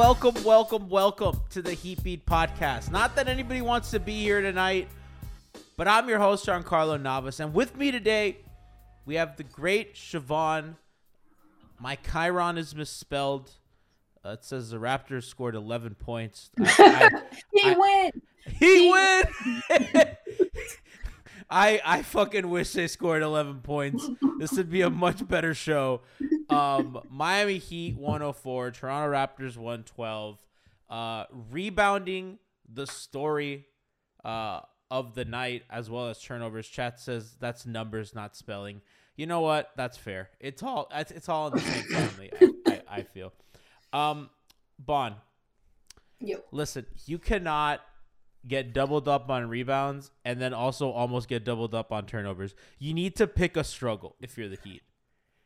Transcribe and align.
Welcome, 0.00 0.42
welcome, 0.44 0.88
welcome 0.88 1.40
to 1.50 1.60
the 1.60 1.74
Heat 1.74 2.02
Beat 2.02 2.24
Podcast. 2.24 2.90
Not 2.90 3.14
that 3.16 3.28
anybody 3.28 3.60
wants 3.60 3.90
to 3.90 4.00
be 4.00 4.14
here 4.14 4.40
tonight, 4.40 4.88
but 5.76 5.86
I'm 5.86 6.08
your 6.08 6.18
host, 6.18 6.46
Giancarlo 6.46 6.98
Navas, 6.98 7.38
and 7.38 7.52
with 7.52 7.76
me 7.76 7.90
today, 7.90 8.38
we 9.04 9.16
have 9.16 9.36
the 9.36 9.42
great 9.42 9.96
Siobhan. 9.96 10.76
My 11.78 11.96
Chiron 11.96 12.56
is 12.56 12.74
misspelled. 12.74 13.50
Uh, 14.24 14.30
it 14.30 14.44
says 14.46 14.70
the 14.70 14.78
Raptors 14.78 15.24
scored 15.24 15.54
11 15.54 15.96
points. 15.96 16.48
I- 16.58 17.10
I- 17.12 17.22
He 17.52 17.70
I- 17.70 17.76
went. 17.76 18.22
he 18.58 18.90
win. 18.90 20.06
I 21.50 21.80
I 21.84 22.02
fucking 22.02 22.48
wish 22.48 22.72
they 22.72 22.86
scored 22.86 23.22
11 23.22 23.60
points. 23.60 24.08
This 24.38 24.52
would 24.52 24.70
be 24.70 24.80
a 24.80 24.88
much 24.88 25.28
better 25.28 25.52
show. 25.52 26.00
Um, 26.50 27.00
Miami 27.10 27.58
Heat 27.58 27.96
104, 27.96 28.70
Toronto 28.72 29.12
Raptors 29.16 29.56
112. 29.56 30.38
Uh, 30.88 31.24
rebounding 31.50 32.38
the 32.72 32.86
story 32.86 33.66
uh, 34.24 34.60
of 34.90 35.14
the 35.14 35.24
night 35.24 35.62
as 35.70 35.88
well 35.88 36.08
as 36.08 36.20
turnovers. 36.20 36.66
Chat 36.66 36.98
says 36.98 37.36
that's 37.38 37.64
numbers, 37.66 38.14
not 38.14 38.34
spelling. 38.36 38.80
You 39.16 39.26
know 39.26 39.40
what? 39.40 39.70
That's 39.76 39.96
fair. 39.96 40.30
It's 40.40 40.62
all 40.62 40.88
it's, 40.94 41.10
it's 41.12 41.28
all 41.28 41.48
in 41.48 41.54
the 41.54 41.60
same 41.60 41.84
family. 41.84 42.30
I, 42.40 42.50
I, 42.66 42.82
I 42.98 43.02
feel. 43.04 43.32
Um, 43.92 44.30
Bon, 44.78 45.14
Yep. 46.20 46.46
listen, 46.52 46.86
you 47.06 47.18
cannot 47.18 47.80
get 48.48 48.72
doubled 48.72 49.06
up 49.08 49.28
on 49.30 49.48
rebounds 49.48 50.10
and 50.24 50.40
then 50.40 50.54
also 50.54 50.90
almost 50.90 51.28
get 51.28 51.44
doubled 51.44 51.74
up 51.74 51.92
on 51.92 52.06
turnovers. 52.06 52.54
You 52.78 52.94
need 52.94 53.14
to 53.16 53.26
pick 53.26 53.56
a 53.58 53.64
struggle 53.64 54.16
if 54.20 54.38
you're 54.38 54.48
the 54.48 54.58
Heat. 54.64 54.82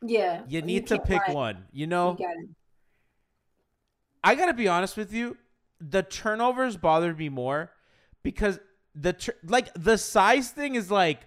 Yeah. 0.06 0.42
You 0.48 0.62
need 0.62 0.86
to 0.88 0.98
pick 0.98 1.28
lie. 1.28 1.34
one. 1.34 1.56
You 1.72 1.80
You 1.82 1.86
know, 1.86 2.16
it. 2.18 2.48
I 4.22 4.34
got 4.34 4.46
to 4.46 4.54
be 4.54 4.68
honest 4.68 4.96
with 4.96 5.12
you, 5.12 5.36
the 5.80 6.02
turnovers 6.02 6.76
bothered 6.76 7.18
me 7.18 7.28
more 7.28 7.70
because 8.22 8.58
the 8.94 9.12
tur- 9.12 9.36
like 9.44 9.72
the 9.74 9.98
size 9.98 10.50
thing 10.50 10.76
is 10.76 10.90
like 10.90 11.20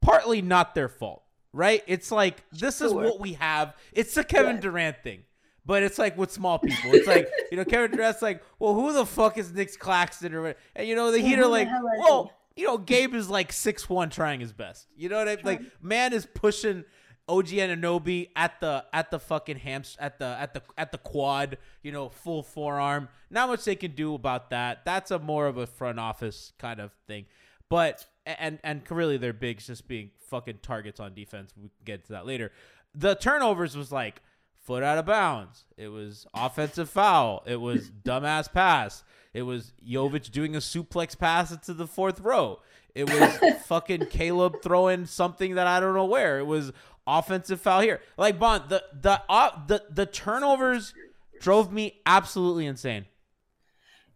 partly 0.00 0.40
not 0.42 0.74
their 0.74 0.88
fault, 0.88 1.22
right? 1.52 1.82
It's 1.86 2.12
like 2.12 2.44
this 2.52 2.80
is 2.80 2.92
what 2.92 3.18
we 3.20 3.32
have. 3.34 3.74
It's 3.92 4.14
the 4.14 4.24
Kevin 4.24 4.56
Yeah. 4.56 4.62
Durant 4.62 5.02
thing. 5.02 5.24
But 5.66 5.82
it's 5.82 5.98
like 5.98 6.16
with 6.16 6.30
small 6.32 6.58
people. 6.58 6.94
It's 6.94 7.06
like, 7.06 7.28
you 7.50 7.58
know, 7.58 7.64
Kevin 7.64 7.90
Durant's 7.90 8.22
like, 8.22 8.42
well, 8.58 8.72
who 8.72 8.94
the 8.94 9.04
fuck 9.04 9.36
is 9.36 9.52
Nic 9.52 9.78
Claxton 9.78 10.32
or 10.32 10.40
what? 10.40 10.58
And 10.74 10.88
you 10.88 10.94
know, 10.94 11.10
the 11.10 11.20
Yeah, 11.20 11.26
Heat 11.28 11.38
are 11.40 11.46
like, 11.46 11.68
well, 11.98 12.32
you 12.56 12.64
know, 12.66 12.78
Gabe 12.78 13.14
is 13.14 13.28
like 13.28 13.52
six 13.52 13.86
one 13.86 14.08
trying 14.08 14.40
his 14.40 14.52
best. 14.54 14.86
You 14.96 15.10
know 15.10 15.18
what 15.18 15.28
I 15.28 15.36
mean? 15.36 15.44
Like, 15.44 15.60
man 15.82 16.14
is 16.14 16.24
pushing 16.24 16.84
OG 17.28 17.46
Anunoby 17.48 18.30
at 18.34 18.60
the 18.60 18.84
at 18.92 19.10
the 19.10 19.18
fucking 19.18 19.58
hams 19.58 19.96
at 20.00 20.18
the 20.18 20.24
at 20.24 20.54
the 20.54 20.62
at 20.76 20.92
the 20.92 20.98
quad, 20.98 21.58
you 21.82 21.92
know, 21.92 22.08
full 22.08 22.42
forearm. 22.42 23.08
Not 23.30 23.48
much 23.48 23.64
they 23.64 23.76
can 23.76 23.92
do 23.92 24.14
about 24.14 24.50
that. 24.50 24.84
That's 24.84 25.10
a 25.10 25.18
more 25.18 25.46
of 25.46 25.56
a 25.58 25.66
front 25.66 26.00
office 26.00 26.52
kind 26.58 26.80
of 26.80 26.92
thing. 27.06 27.26
But 27.68 28.06
and 28.24 28.58
and 28.64 28.82
really 28.90 29.18
their 29.18 29.32
bigs 29.32 29.66
just 29.66 29.86
being 29.86 30.10
fucking 30.28 30.60
targets 30.62 31.00
on 31.00 31.14
defense. 31.14 31.52
We 31.56 31.62
can 31.62 31.70
get 31.84 32.04
to 32.06 32.12
that 32.12 32.26
later. 32.26 32.50
The 32.94 33.14
turnovers 33.14 33.76
was 33.76 33.92
like 33.92 34.22
foot 34.64 34.82
out 34.82 34.98
of 34.98 35.06
bounds. 35.06 35.64
It 35.76 35.88
was 35.88 36.26
offensive 36.34 36.88
foul. 36.88 37.42
It 37.46 37.56
was 37.56 37.90
dumbass 38.04 38.52
pass. 38.52 39.04
It 39.34 39.42
was 39.42 39.72
Jovic 39.86 40.30
doing 40.30 40.56
a 40.56 40.58
suplex 40.58 41.18
pass 41.18 41.50
into 41.50 41.74
the 41.74 41.86
fourth 41.86 42.20
row. 42.20 42.60
It 42.94 43.08
was 43.08 43.38
fucking 43.66 44.06
Caleb 44.06 44.62
throwing 44.62 45.06
something 45.06 45.54
that 45.54 45.66
I 45.66 45.80
don't 45.80 45.94
know 45.94 46.06
where. 46.06 46.38
It 46.38 46.46
was 46.46 46.72
offensive 47.08 47.60
foul 47.60 47.80
here. 47.80 48.00
Like 48.16 48.38
Bond, 48.38 48.68
the 48.68 48.84
the 49.00 49.22
uh, 49.28 49.50
the 49.66 49.84
the 49.90 50.06
turnovers 50.06 50.94
drove 51.40 51.72
me 51.72 52.00
absolutely 52.06 52.66
insane. 52.66 53.06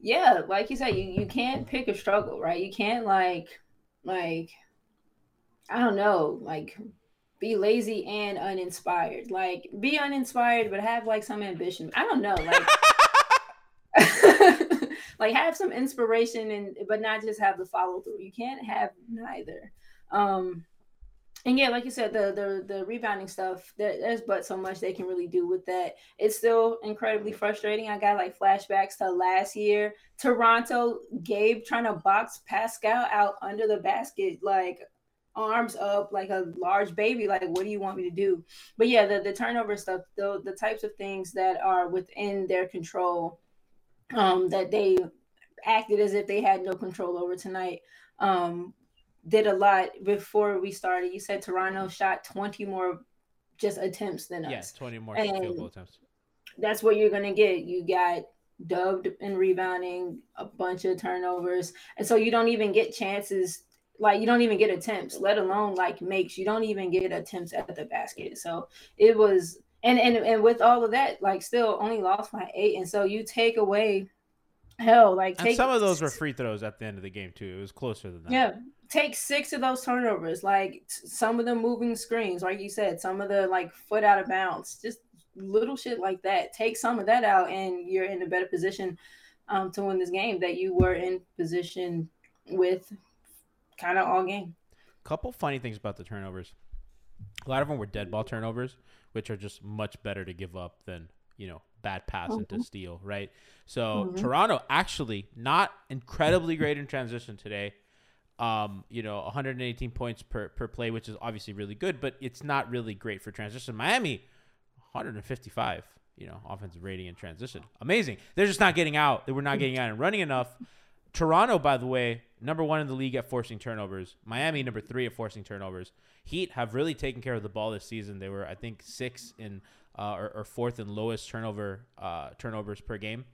Yeah, 0.01 0.43
like 0.49 0.69
you 0.69 0.77
said, 0.77 0.97
you, 0.97 1.05
you 1.05 1.27
can't 1.27 1.67
pick 1.67 1.87
a 1.89 1.97
struggle, 1.97 2.41
right? 2.41 2.61
You 2.61 2.73
can't 2.73 3.07
like 3.07 3.49
like 4.05 4.51
I 5.71 5.79
don't 5.79 5.97
know, 5.97 6.39
like 6.43 6.77
be 7.39 7.57
lazy 7.57 8.05
and 8.07 8.37
uninspired. 8.37 9.31
Like 9.31 9.69
be 9.81 9.99
uninspired 9.99 10.71
but 10.71 10.81
have 10.81 11.07
like 11.07 11.25
some 11.25 11.43
ambition. 11.43 11.91
I 11.95 12.03
don't 12.05 12.21
know, 12.21 12.35
like 12.35 12.69
like 15.19 15.35
have 15.35 15.57
some 15.57 15.73
inspiration 15.73 16.51
and 16.51 16.77
but 16.89 17.01
not 17.01 17.23
just 17.23 17.41
have 17.41 17.59
the 17.59 17.67
follow 17.67 18.01
through. 18.01 18.21
You 18.21 18.33
can't 18.33 18.65
have 18.65 18.91
neither. 19.09 19.73
Um 20.11 20.65
and 21.45 21.59
yeah, 21.59 21.71
like 21.71 21.85
you 21.85 21.91
said, 21.91 22.13
the 22.13 22.33
the 22.35 22.75
the 22.75 22.85
rebounding 22.85 23.27
stuff, 23.27 23.73
there, 23.77 23.99
there's 23.99 24.21
but 24.21 24.47
so 24.47 24.57
much 24.57 24.79
they 24.79 24.93
can 24.93 25.07
really 25.07 25.27
do 25.27 25.49
with 25.49 25.65
that. 25.67 25.97
It's 26.19 26.37
still 26.37 26.79
incredibly 26.85 27.33
frustrating. 27.33 27.89
I 27.89 27.99
got 27.99 28.17
like 28.17 28.39
flashbacks 28.39 28.99
to 28.99 29.11
last 29.11 29.57
year, 29.57 29.95
Toronto, 30.21 31.01
Gabe 31.25 31.65
trying 31.65 31.85
to 31.85 31.95
box 31.95 32.43
Pascal 32.47 33.07
out 33.11 33.35
under 33.43 33.67
the 33.67 33.79
basket, 33.79 34.39
like 34.43 34.79
arms 35.35 35.75
up 35.77 36.11
like 36.13 36.31
a 36.31 36.53
large 36.57 36.95
baby. 36.95 37.27
Like, 37.27 37.43
what 37.49 37.65
do 37.65 37.71
you 37.71 37.81
want 37.81 37.97
me 37.97 38.05
to 38.09 38.15
do? 38.15 38.45
But 38.79 38.89
yeah, 38.89 39.07
the 39.07 39.21
the 39.21 39.33
turnover 39.33 39.77
stuff, 39.77 40.03
the 40.17 40.41
the 40.45 40.53
types 40.53 40.85
of 40.85 40.95
things 40.95 41.33
that 41.33 41.61
are 41.61 41.89
within 41.89 42.47
their 42.47 42.69
control, 42.69 43.41
um, 44.15 44.49
that 44.51 44.71
they 44.71 44.97
acted 45.65 45.99
as 45.99 46.15
if 46.15 46.27
they 46.29 46.41
had 46.41 46.63
no 46.63 46.75
control 46.75 47.19
over 47.19 47.35
tonight. 47.35 47.81
Um, 48.19 48.75
did 49.29 49.47
a 49.47 49.53
lot 49.55 49.91
before 50.03 50.61
we 50.61 50.73
started. 50.73 51.13
You 51.13 51.21
said 51.21 51.43
Toronto 51.43 51.89
shot 51.89 52.25
20 52.25 52.65
more 52.65 53.01
just 53.57 53.79
attempts 53.79 54.27
than 54.27 54.45
Yeah, 54.45 54.59
us. 54.59 54.73
20 54.73 54.99
more 54.99 55.17
And- 55.17 55.39
field 55.39 55.57
goal 55.57 55.67
attempts. 55.67 55.99
That's 56.59 56.83
what 56.83 56.97
you're 56.97 57.11
gonna 57.11 57.33
get. 57.33 57.61
You 57.65 57.87
got 57.87 58.25
dubbed 58.67 59.09
in 59.21 59.37
rebounding, 59.37 60.21
a 60.37 60.45
bunch 60.45 60.85
of 60.85 60.99
turnovers, 61.01 61.73
and 61.97 62.07
so 62.07 62.17
you 62.17 62.31
don't 62.31 62.49
even 62.49 62.73
get 62.73 62.93
chances. 62.95 63.65
Like 63.99 64.21
you 64.21 64.27
don't 64.27 64.43
even 64.43 64.59
get 64.59 64.71
attempts, 64.71 65.19
let 65.19 65.39
alone 65.39 65.75
like 65.77 66.01
makes. 66.03 66.37
You 66.37 66.45
don't 66.45 66.65
even 66.65 66.91
get 66.91 67.13
attempts 67.13 67.53
at 67.53 67.75
the 67.75 67.85
basket. 67.85 68.37
So 68.39 68.69
it 68.99 69.17
was, 69.17 69.59
and 69.83 69.99
and 69.99 70.17
and 70.17 70.43
with 70.43 70.61
all 70.61 70.85
of 70.85 70.91
that, 70.91 71.23
like 71.23 71.41
still 71.43 71.79
only 71.81 72.03
lost 72.03 72.33
by 72.33 72.51
eight, 72.55 72.77
and 72.77 72.89
so 72.89 73.05
you 73.05 73.23
take 73.25 73.57
away 73.57 74.11
hell, 74.79 75.15
like 75.15 75.39
take 75.39 75.57
some 75.57 75.71
of 75.71 75.81
those 75.81 76.03
were 76.03 76.11
free 76.11 76.33
throws 76.33 76.63
at 76.63 76.79
the 76.79 76.85
end 76.85 76.97
of 76.99 77.03
the 77.03 77.11
game 77.11 77.33
too. 77.35 77.55
It 77.57 77.61
was 77.61 77.73
closer 77.73 78.11
than 78.11 78.25
that. 78.25 78.33
Yeah, 78.33 78.53
take 78.93 79.15
six 79.15 79.55
of 79.55 79.63
those 79.63 79.83
turnovers. 79.83 80.45
Like 80.45 80.83
some 80.87 81.41
of 81.41 81.47
the 81.47 81.55
moving 81.55 81.97
screens, 81.97 82.43
like 82.43 82.61
you 82.61 82.69
said, 82.69 83.01
some 83.01 83.21
of 83.21 83.29
the 83.29 83.47
like 83.47 83.73
foot 83.73 84.05
out 84.05 84.19
of 84.19 84.29
bounds, 84.29 84.79
just 84.81 84.99
little 85.35 85.77
shit 85.77 85.99
like 85.99 86.21
that. 86.23 86.53
Take 86.53 86.77
some 86.77 86.99
of 86.99 87.07
that 87.07 87.25
out, 87.25 87.51
and 87.51 87.89
you're 87.89 88.05
in 88.05 88.23
a 88.23 88.27
better 88.27 88.47
position 88.47 88.99
um, 89.49 89.73
to 89.73 89.83
win 89.83 89.99
this 89.99 90.11
game 90.11 90.39
that 90.41 90.57
you 90.57 90.75
were 90.75 90.95
in 90.95 91.21
position 91.39 92.09
with, 92.51 92.93
kind 93.79 93.99
of 93.99 94.07
all 94.07 94.25
game. 94.25 94.55
Couple 95.05 95.33
funny 95.33 95.59
things 95.59 95.79
about 95.79 95.97
the 95.97 96.05
turnovers. 96.05 96.53
A 97.47 97.51
lot 97.51 97.63
of 97.63 97.69
them 97.69 97.79
were 97.79 97.87
dead 97.87 98.11
ball 98.11 98.25
turnovers, 98.25 98.77
which 99.13 99.31
are 99.31 99.37
just 99.37 99.65
much 99.65 100.01
better 100.03 100.25
to 100.25 100.35
give 100.35 100.55
up 100.55 100.85
than 100.85 101.09
you 101.39 101.49
know 101.49 101.63
bad 101.81 102.07
pass 102.07 102.31
into 102.31 102.63
steal, 102.63 103.01
right? 103.03 103.31
So 103.67 104.13
Toronto 104.17 104.61
actually 104.69 105.29
not 105.35 105.73
incredibly 105.89 106.57
great 106.57 106.79
in 106.79 106.87
transition 106.87 107.37
today. 107.37 107.73
Um, 108.43 108.83
you 108.89 109.05
know, 109.05 109.23
118 109.23 109.93
points 109.93 110.23
per 110.23 110.49
per 110.49 110.67
play, 110.67 110.91
which 110.91 111.09
is 111.09 111.17
obviously 111.23 111.55
really 111.55 111.77
good, 111.77 112.01
but 112.01 112.17
it's 112.21 112.43
not 112.43 112.69
really 112.69 112.93
great 112.93 113.23
for 113.23 113.31
transition. 113.31 113.77
Miami, 113.77 114.25
155. 114.91 115.85
You 116.17 116.27
know, 116.27 116.41
offensive 116.49 116.83
rating 116.83 117.07
in 117.07 117.15
transition, 117.15 117.63
amazing. 117.81 118.19
They're 118.35 118.47
just 118.47 118.61
not 118.61 118.75
getting 118.75 118.97
out. 118.97 119.27
They 119.27 119.33
were 119.33 119.43
not 119.43 119.59
getting 119.59 119.79
out 119.79 119.91
and 119.91 119.99
running 119.99 120.21
enough. 120.21 120.49
Toronto, 121.13 121.59
by 121.59 121.77
the 121.77 121.87
way, 121.87 122.23
number 122.41 122.65
one 122.65 122.81
in 122.81 122.87
the 122.87 122.95
league 122.95 123.15
at 123.15 123.31
forcing 123.31 123.59
turnovers. 123.59 124.17
Miami, 124.25 124.63
number 124.63 124.81
three 124.81 125.07
at 125.07 125.15
forcing 125.15 125.45
turnovers. 125.45 125.93
Heat 126.25 126.51
have 126.53 126.75
really 126.75 126.95
taken 126.95 127.23
care 127.23 127.35
of 127.35 127.43
the 127.43 127.49
ball 127.49 127.71
this 127.71 127.85
season. 127.85 128.19
They 128.19 128.29
were, 128.29 128.47
I 128.47 128.55
think, 128.55 128.83
six 128.85 129.33
in 129.39 129.63
uh, 129.99 130.15
or, 130.15 130.33
or 130.35 130.45
fourth 130.45 130.79
in 130.81 130.89
lowest 130.95 131.29
turnover 131.29 131.87
uh, 131.97 132.31
turnovers 132.39 132.81
per 132.81 132.99
game 132.99 133.25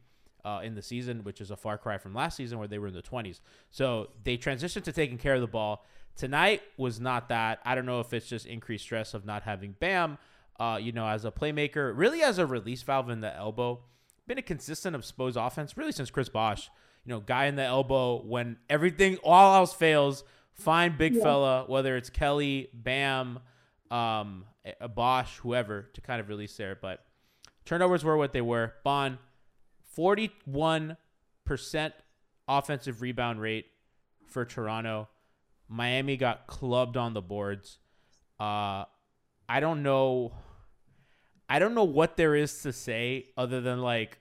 uh, 0.48 0.60
in 0.60 0.74
the 0.74 0.82
season, 0.82 1.24
which 1.24 1.40
is 1.40 1.50
a 1.50 1.56
far 1.56 1.76
cry 1.76 1.98
from 1.98 2.14
last 2.14 2.36
season 2.36 2.58
where 2.58 2.68
they 2.68 2.78
were 2.78 2.88
in 2.88 2.94
the 2.94 3.02
20s. 3.02 3.40
So 3.70 4.08
they 4.24 4.38
transitioned 4.38 4.84
to 4.84 4.92
taking 4.92 5.18
care 5.18 5.34
of 5.34 5.42
the 5.42 5.46
ball. 5.46 5.84
Tonight 6.16 6.62
was 6.78 6.98
not 6.98 7.28
that. 7.28 7.60
I 7.64 7.74
don't 7.74 7.84
know 7.84 8.00
if 8.00 8.14
it's 8.14 8.26
just 8.26 8.46
increased 8.46 8.84
stress 8.84 9.12
of 9.12 9.26
not 9.26 9.42
having 9.42 9.76
Bam, 9.78 10.16
uh, 10.58 10.78
you 10.80 10.92
know, 10.92 11.06
as 11.06 11.24
a 11.26 11.30
playmaker, 11.30 11.92
really 11.94 12.22
as 12.22 12.38
a 12.38 12.46
release 12.46 12.82
valve 12.82 13.10
in 13.10 13.20
the 13.20 13.34
elbow. 13.36 13.80
Been 14.26 14.38
a 14.38 14.42
consistent 14.42 14.96
of 14.96 15.04
Spo's 15.04 15.36
offense 15.36 15.76
really 15.76 15.92
since 15.92 16.10
Chris 16.10 16.30
Bosh. 16.30 16.70
You 17.04 17.10
know, 17.10 17.20
guy 17.20 17.46
in 17.46 17.56
the 17.56 17.64
elbow 17.64 18.22
when 18.22 18.56
everything, 18.70 19.18
all 19.18 19.54
else 19.54 19.74
fails, 19.74 20.24
find 20.54 20.96
big 20.96 21.14
fella, 21.20 21.64
whether 21.66 21.96
it's 21.96 22.10
Kelly, 22.10 22.68
Bam, 22.72 23.38
um, 23.90 24.44
a 24.80 24.88
Bosh, 24.88 25.38
whoever, 25.38 25.82
to 25.92 26.00
kind 26.00 26.20
of 26.20 26.28
release 26.28 26.56
there. 26.56 26.76
But 26.80 27.04
turnovers 27.64 28.02
were 28.02 28.16
what 28.16 28.32
they 28.32 28.40
were. 28.40 28.74
Bond, 28.82 29.18
41% 29.98 30.96
offensive 32.46 33.02
rebound 33.02 33.40
rate 33.40 33.66
for 34.26 34.44
Toronto. 34.44 35.08
Miami 35.68 36.16
got 36.16 36.46
clubbed 36.46 36.96
on 36.96 37.14
the 37.14 37.20
boards. 37.20 37.78
Uh, 38.38 38.84
I 39.48 39.60
don't 39.60 39.82
know. 39.82 40.32
I 41.48 41.58
don't 41.58 41.74
know 41.74 41.84
what 41.84 42.16
there 42.16 42.34
is 42.36 42.62
to 42.62 42.72
say 42.72 43.26
other 43.36 43.60
than 43.60 43.80
like, 43.80 44.18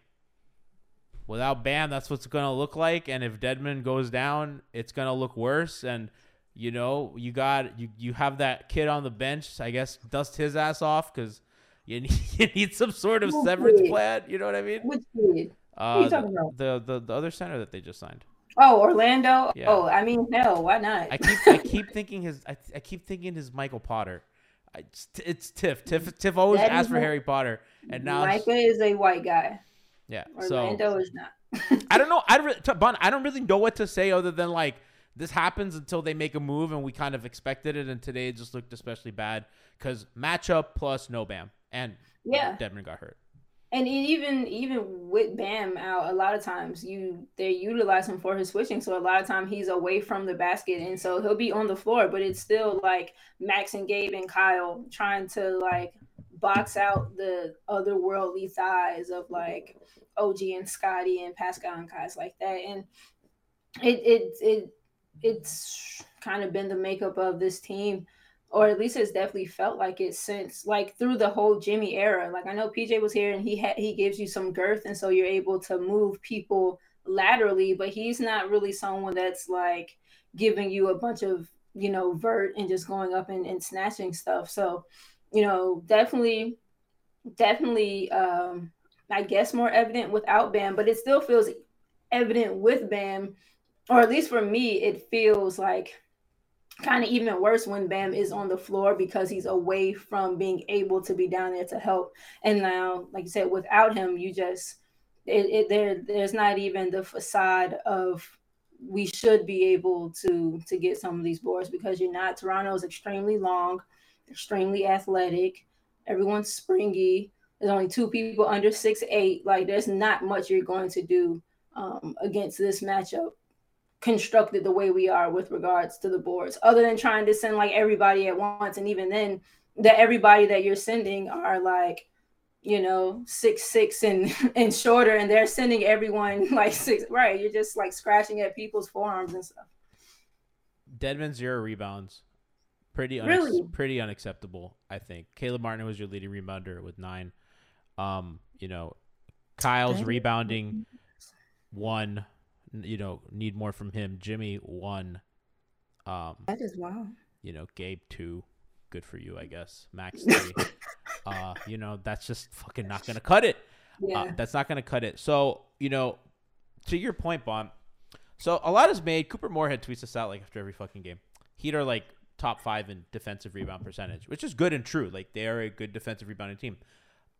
without 1.27 1.63
Bam, 1.63 1.89
that's 1.89 2.09
what's 2.09 2.25
gonna 2.25 2.53
look 2.53 2.75
like. 2.75 3.07
And 3.07 3.23
if 3.23 3.39
Deadman 3.39 3.83
goes 3.83 4.09
down, 4.09 4.61
it's 4.73 4.91
gonna 4.91 5.13
look 5.13 5.37
worse. 5.37 5.83
And 5.83 6.09
you 6.55 6.71
know, 6.71 7.13
you 7.17 7.31
got 7.31 7.79
you 7.79 7.89
you 7.97 8.13
have 8.13 8.39
that 8.39 8.67
kid 8.67 8.87
on 8.87 9.03
the 9.03 9.11
bench. 9.11 9.61
I 9.61 9.71
guess 9.71 9.97
dust 9.97 10.37
his 10.37 10.55
ass 10.55 10.81
off 10.81 11.13
because 11.13 11.41
you 11.85 12.01
need, 12.01 12.19
you 12.39 12.47
need 12.47 12.73
some 12.73 12.91
sort 12.91 13.23
of 13.23 13.31
severance 13.45 13.81
plan. 13.87 14.23
You 14.27 14.39
know 14.39 14.45
what 14.45 14.55
I 14.55 14.61
mean? 14.61 14.81
Which 14.81 15.03
kid? 15.15 15.51
Uh, 15.77 16.01
you 16.03 16.09
talking 16.09 16.31
about? 16.35 16.57
the, 16.57 16.81
the 16.85 16.99
the 16.99 17.13
other 17.13 17.31
center 17.31 17.57
that 17.59 17.71
they 17.71 17.81
just 17.81 17.99
signed. 17.99 18.25
Oh, 18.59 18.81
Orlando. 18.81 19.51
Yeah. 19.55 19.65
Oh, 19.67 19.87
I 19.87 20.03
mean, 20.03 20.27
hell, 20.31 20.63
why 20.63 20.79
not? 20.79 21.07
I 21.11 21.17
keep 21.17 21.47
I 21.47 21.57
keep 21.63 21.91
thinking 21.91 22.23
his 22.23 22.41
I, 22.47 22.57
I 22.75 22.79
keep 22.79 23.05
thinking 23.05 23.35
his 23.35 23.53
Michael 23.53 23.79
Potter. 23.79 24.23
I, 24.75 24.79
it's, 24.79 25.07
it's 25.23 25.51
Tiff. 25.51 25.85
Tiff 25.85 26.17
Tiff 26.17 26.37
always 26.37 26.59
That 26.61 26.71
asked 26.71 26.89
for 26.89 26.99
Harry 26.99 27.21
Potter, 27.21 27.61
and 27.89 28.03
now 28.03 28.25
Micah 28.25 28.51
is 28.51 28.81
a 28.81 28.95
white 28.95 29.23
guy. 29.23 29.59
yeah. 30.07 30.25
So 30.41 30.57
Orlando 30.57 30.97
is 30.97 31.11
not. 31.13 31.31
I 31.91 31.97
don't 31.97 32.09
know. 32.09 32.21
I 32.27 32.37
don't 32.37 32.45
really, 32.47 32.59
Bon, 32.77 32.97
I 32.99 33.09
don't 33.09 33.23
really 33.23 33.41
know 33.41 33.57
what 33.57 33.75
to 33.77 33.87
say 33.87 34.11
other 34.11 34.31
than 34.31 34.49
like 34.49 34.75
this 35.15 35.31
happens 35.31 35.75
until 35.75 36.01
they 36.01 36.13
make 36.13 36.35
a 36.35 36.39
move, 36.39 36.71
and 36.71 36.83
we 36.83 36.91
kind 36.91 37.15
of 37.15 37.25
expected 37.25 37.75
it. 37.75 37.87
And 37.87 38.01
today 38.01 38.29
it 38.29 38.37
just 38.37 38.53
looked 38.53 38.73
especially 38.73 39.11
bad 39.11 39.45
because 39.77 40.05
matchup 40.17 40.69
plus 40.75 41.09
no 41.09 41.25
Bam, 41.25 41.51
and 41.71 41.95
Yeah. 42.25 42.55
Deadman 42.57 42.83
got 42.83 42.99
hurt. 42.99 43.17
And 43.71 43.85
even 43.85 44.47
even 44.47 45.09
with 45.09 45.35
Bam 45.35 45.75
out, 45.77 46.09
a 46.09 46.15
lot 46.15 46.33
of 46.33 46.41
times 46.41 46.85
you 46.85 47.27
they 47.35 47.51
utilize 47.51 48.07
him 48.07 48.17
for 48.17 48.37
his 48.37 48.49
switching. 48.49 48.79
So 48.79 48.97
a 48.97 48.99
lot 48.99 49.21
of 49.21 49.27
time 49.27 49.45
he's 49.45 49.67
away 49.67 49.99
from 49.99 50.25
the 50.25 50.33
basket, 50.33 50.81
and 50.81 50.99
so 50.99 51.21
he'll 51.21 51.35
be 51.35 51.51
on 51.51 51.67
the 51.67 51.75
floor. 51.75 52.07
But 52.07 52.21
it's 52.21 52.39
still 52.39 52.79
like 52.81 53.13
Max 53.41 53.73
and 53.73 53.87
Gabe 53.87 54.13
and 54.13 54.29
Kyle 54.29 54.85
trying 54.89 55.27
to 55.29 55.57
like 55.57 55.93
box 56.39 56.77
out 56.77 57.15
the 57.17 57.55
otherworldly 57.69 58.51
thighs 58.51 59.09
of 59.09 59.29
like 59.29 59.75
OG 60.17 60.41
and 60.43 60.69
Scottie 60.69 61.25
and 61.25 61.35
Pascal 61.35 61.77
and 61.77 61.89
guys 61.89 62.15
like 62.15 62.35
that. 62.39 62.59
And 62.65 62.85
it 63.83 63.99
it 64.05 64.37
it 64.39 64.69
it's 65.21 66.03
kind 66.21 66.43
of 66.43 66.53
been 66.53 66.69
the 66.69 66.75
makeup 66.75 67.17
of 67.17 67.39
this 67.39 67.59
team 67.59 68.05
or 68.49 68.67
at 68.67 68.79
least 68.79 68.95
it's 68.95 69.11
definitely 69.11 69.45
felt 69.45 69.77
like 69.77 69.99
it 69.99 70.15
since 70.15 70.65
like 70.65 70.97
through 70.97 71.17
the 71.17 71.29
whole 71.29 71.59
Jimmy 71.59 71.97
era. 71.97 72.29
Like 72.31 72.47
I 72.47 72.53
know 72.53 72.69
PJ 72.69 73.01
was 73.01 73.13
here 73.13 73.33
and 73.33 73.41
he 73.41 73.57
had 73.57 73.75
he 73.77 73.93
gives 73.93 74.19
you 74.19 74.27
some 74.27 74.53
girth 74.53 74.83
and 74.85 74.95
so 74.95 75.09
you're 75.09 75.25
able 75.27 75.59
to 75.61 75.77
move 75.77 76.21
people 76.21 76.79
laterally, 77.05 77.73
but 77.73 77.89
he's 77.89 78.19
not 78.19 78.49
really 78.49 78.71
someone 78.71 79.15
that's 79.15 79.49
like 79.49 79.97
giving 80.35 80.71
you 80.71 80.89
a 80.89 80.97
bunch 80.97 81.23
of, 81.23 81.49
you 81.73 81.89
know, 81.89 82.13
vert 82.13 82.53
and 82.57 82.69
just 82.69 82.87
going 82.87 83.13
up 83.13 83.29
and, 83.29 83.45
and 83.45 83.61
snatching 83.61 84.13
stuff. 84.13 84.49
So, 84.49 84.85
you 85.33 85.41
know, 85.41 85.83
definitely 85.85 86.57
definitely 87.35 88.09
um 88.11 88.71
I 89.09 89.23
guess 89.23 89.53
more 89.53 89.69
evident 89.69 90.11
without 90.11 90.53
Bam, 90.53 90.75
but 90.75 90.87
it 90.87 90.97
still 90.97 91.21
feels 91.21 91.49
evident 92.11 92.55
with 92.55 92.89
Bam, 92.89 93.35
or 93.89 94.01
at 94.01 94.09
least 94.09 94.29
for 94.29 94.41
me, 94.41 94.81
it 94.83 95.07
feels 95.09 95.57
like 95.57 95.93
kind 96.81 97.03
of 97.03 97.09
even 97.09 97.41
worse 97.41 97.65
when 97.65 97.87
Bam 97.87 98.13
is 98.13 98.31
on 98.31 98.47
the 98.47 98.57
floor 98.57 98.95
because 98.95 99.29
he's 99.29 99.45
away 99.45 99.93
from 99.93 100.37
being 100.37 100.63
able 100.69 101.01
to 101.01 101.13
be 101.13 101.27
down 101.27 101.53
there 101.53 101.65
to 101.65 101.79
help. 101.79 102.13
And 102.43 102.61
now, 102.61 103.07
like 103.11 103.23
you 103.23 103.29
said, 103.29 103.49
without 103.49 103.95
him, 103.95 104.17
you 104.17 104.33
just 104.33 104.75
it, 105.25 105.45
it 105.47 105.69
there 105.69 106.01
there's 106.05 106.33
not 106.33 106.57
even 106.57 106.89
the 106.89 107.03
facade 107.03 107.77
of 107.85 108.27
we 108.87 109.07
should 109.07 109.45
be 109.45 109.65
able 109.65 110.11
to 110.21 110.61
to 110.67 110.77
get 110.77 110.97
some 110.97 111.17
of 111.17 111.23
these 111.23 111.39
boards 111.39 111.69
because 111.69 111.99
you're 111.99 112.11
not. 112.11 112.37
Toronto's 112.37 112.83
extremely 112.83 113.37
long, 113.37 113.81
extremely 114.29 114.85
athletic. 114.85 115.65
Everyone's 116.05 116.53
springy. 116.53 117.31
There's 117.59 117.71
only 117.71 117.87
two 117.87 118.07
people 118.09 118.47
under 118.47 118.71
six 118.71 119.03
eight. 119.09 119.45
Like 119.45 119.65
there's 119.65 119.87
not 119.87 120.23
much 120.23 120.49
you're 120.49 120.63
going 120.63 120.89
to 120.89 121.01
do 121.01 121.41
um, 121.75 122.15
against 122.21 122.59
this 122.59 122.81
matchup 122.81 123.31
constructed 124.01 124.63
the 124.63 124.71
way 124.71 124.91
we 124.91 125.09
are 125.09 125.29
with 125.31 125.51
regards 125.51 125.97
to 125.99 126.09
the 126.09 126.19
boards, 126.19 126.57
other 126.63 126.81
than 126.81 126.97
trying 126.97 127.25
to 127.25 127.33
send 127.33 127.55
like 127.55 127.71
everybody 127.71 128.27
at 128.27 128.37
once. 128.37 128.77
And 128.77 128.87
even 128.87 129.09
then, 129.09 129.41
that 129.77 129.99
everybody 129.99 130.45
that 130.47 130.63
you're 130.63 130.75
sending 130.75 131.29
are 131.29 131.59
like, 131.59 132.07
you 132.61 132.81
know, 132.81 133.23
six 133.25 133.63
six 133.63 134.03
and 134.03 134.33
and 134.55 134.73
shorter, 134.73 135.15
and 135.15 135.29
they're 135.29 135.47
sending 135.47 135.83
everyone 135.83 136.49
like 136.53 136.73
six. 136.73 137.05
Right, 137.09 137.39
you're 137.39 137.51
just 137.51 137.77
like 137.77 137.93
scratching 137.93 138.41
at 138.41 138.55
people's 138.55 138.89
forearms 138.89 139.33
and 139.33 139.43
stuff. 139.43 139.65
Deadman 140.97 141.33
zero 141.33 141.59
rebounds. 141.61 142.21
Pretty 142.93 143.17
unex- 143.17 143.27
Really? 143.27 143.63
pretty 143.71 144.01
unacceptable, 144.01 144.75
I 144.89 144.97
think. 144.97 145.27
Caleb 145.35 145.61
Martin 145.61 145.85
was 145.85 145.99
your 145.99 146.07
leading 146.07 146.31
rebounder 146.31 146.81
with 146.81 146.97
nine. 146.97 147.31
Um, 147.95 148.39
you 148.57 148.67
know, 148.67 148.95
Kyle's 149.57 150.01
rebounding 150.03 150.85
one. 151.71 152.25
You 152.73 152.97
know, 152.97 153.21
need 153.31 153.55
more 153.55 153.71
from 153.71 153.91
him. 153.91 154.17
Jimmy 154.19 154.57
one. 154.57 155.21
Um, 156.05 156.35
That 156.47 156.61
is 156.61 156.75
wow. 156.77 157.07
you 157.41 157.53
know, 157.53 157.67
Gabe 157.75 158.01
two. 158.09 158.43
Good 158.89 159.05
for 159.05 159.17
you, 159.17 159.37
I 159.37 159.45
guess. 159.45 159.87
Max 159.91 160.23
three. 160.23 160.53
uh, 161.25 161.53
you 161.65 161.77
know, 161.77 161.99
that's 162.03 162.25
just 162.25 162.53
fucking 162.53 162.87
not 162.87 163.05
gonna 163.05 163.19
cut 163.19 163.43
it. 163.43 163.57
Yeah. 163.99 164.21
Uh, 164.21 164.31
that's 164.35 164.53
not 164.53 164.67
going 164.67 164.77
to 164.77 164.81
cut 164.81 165.03
it. 165.03 165.19
So, 165.19 165.61
you 165.79 165.89
know, 165.89 166.17
to 166.87 166.97
your 166.97 167.13
point, 167.13 167.45
Bon. 167.45 167.71
So 168.37 168.59
a 168.63 168.71
lot 168.71 168.89
is 168.89 169.01
made. 169.01 169.29
Couper 169.29 169.49
Moorhead 169.49 169.81
tweets 169.81 170.03
us 170.03 170.15
out 170.15 170.29
like 170.29 170.41
after 170.41 170.59
every 170.59 170.73
fucking 170.73 171.01
game. 171.01 171.19
Heat 171.55 171.73
are 171.73 171.83
like 171.83 172.03
top 172.37 172.61
five 172.61 172.89
in 172.89 173.05
defensive 173.11 173.55
rebound 173.55 173.83
percentage, 173.83 174.27
which 174.27 174.43
is 174.43 174.53
good 174.53 174.73
and 174.73 174.85
true. 174.85 175.09
Like 175.11 175.33
they 175.33 175.47
are 175.47 175.61
a 175.61 175.69
good 175.69 175.91
defensive 175.91 176.27
rebounding 176.27 176.57
team. 176.57 176.77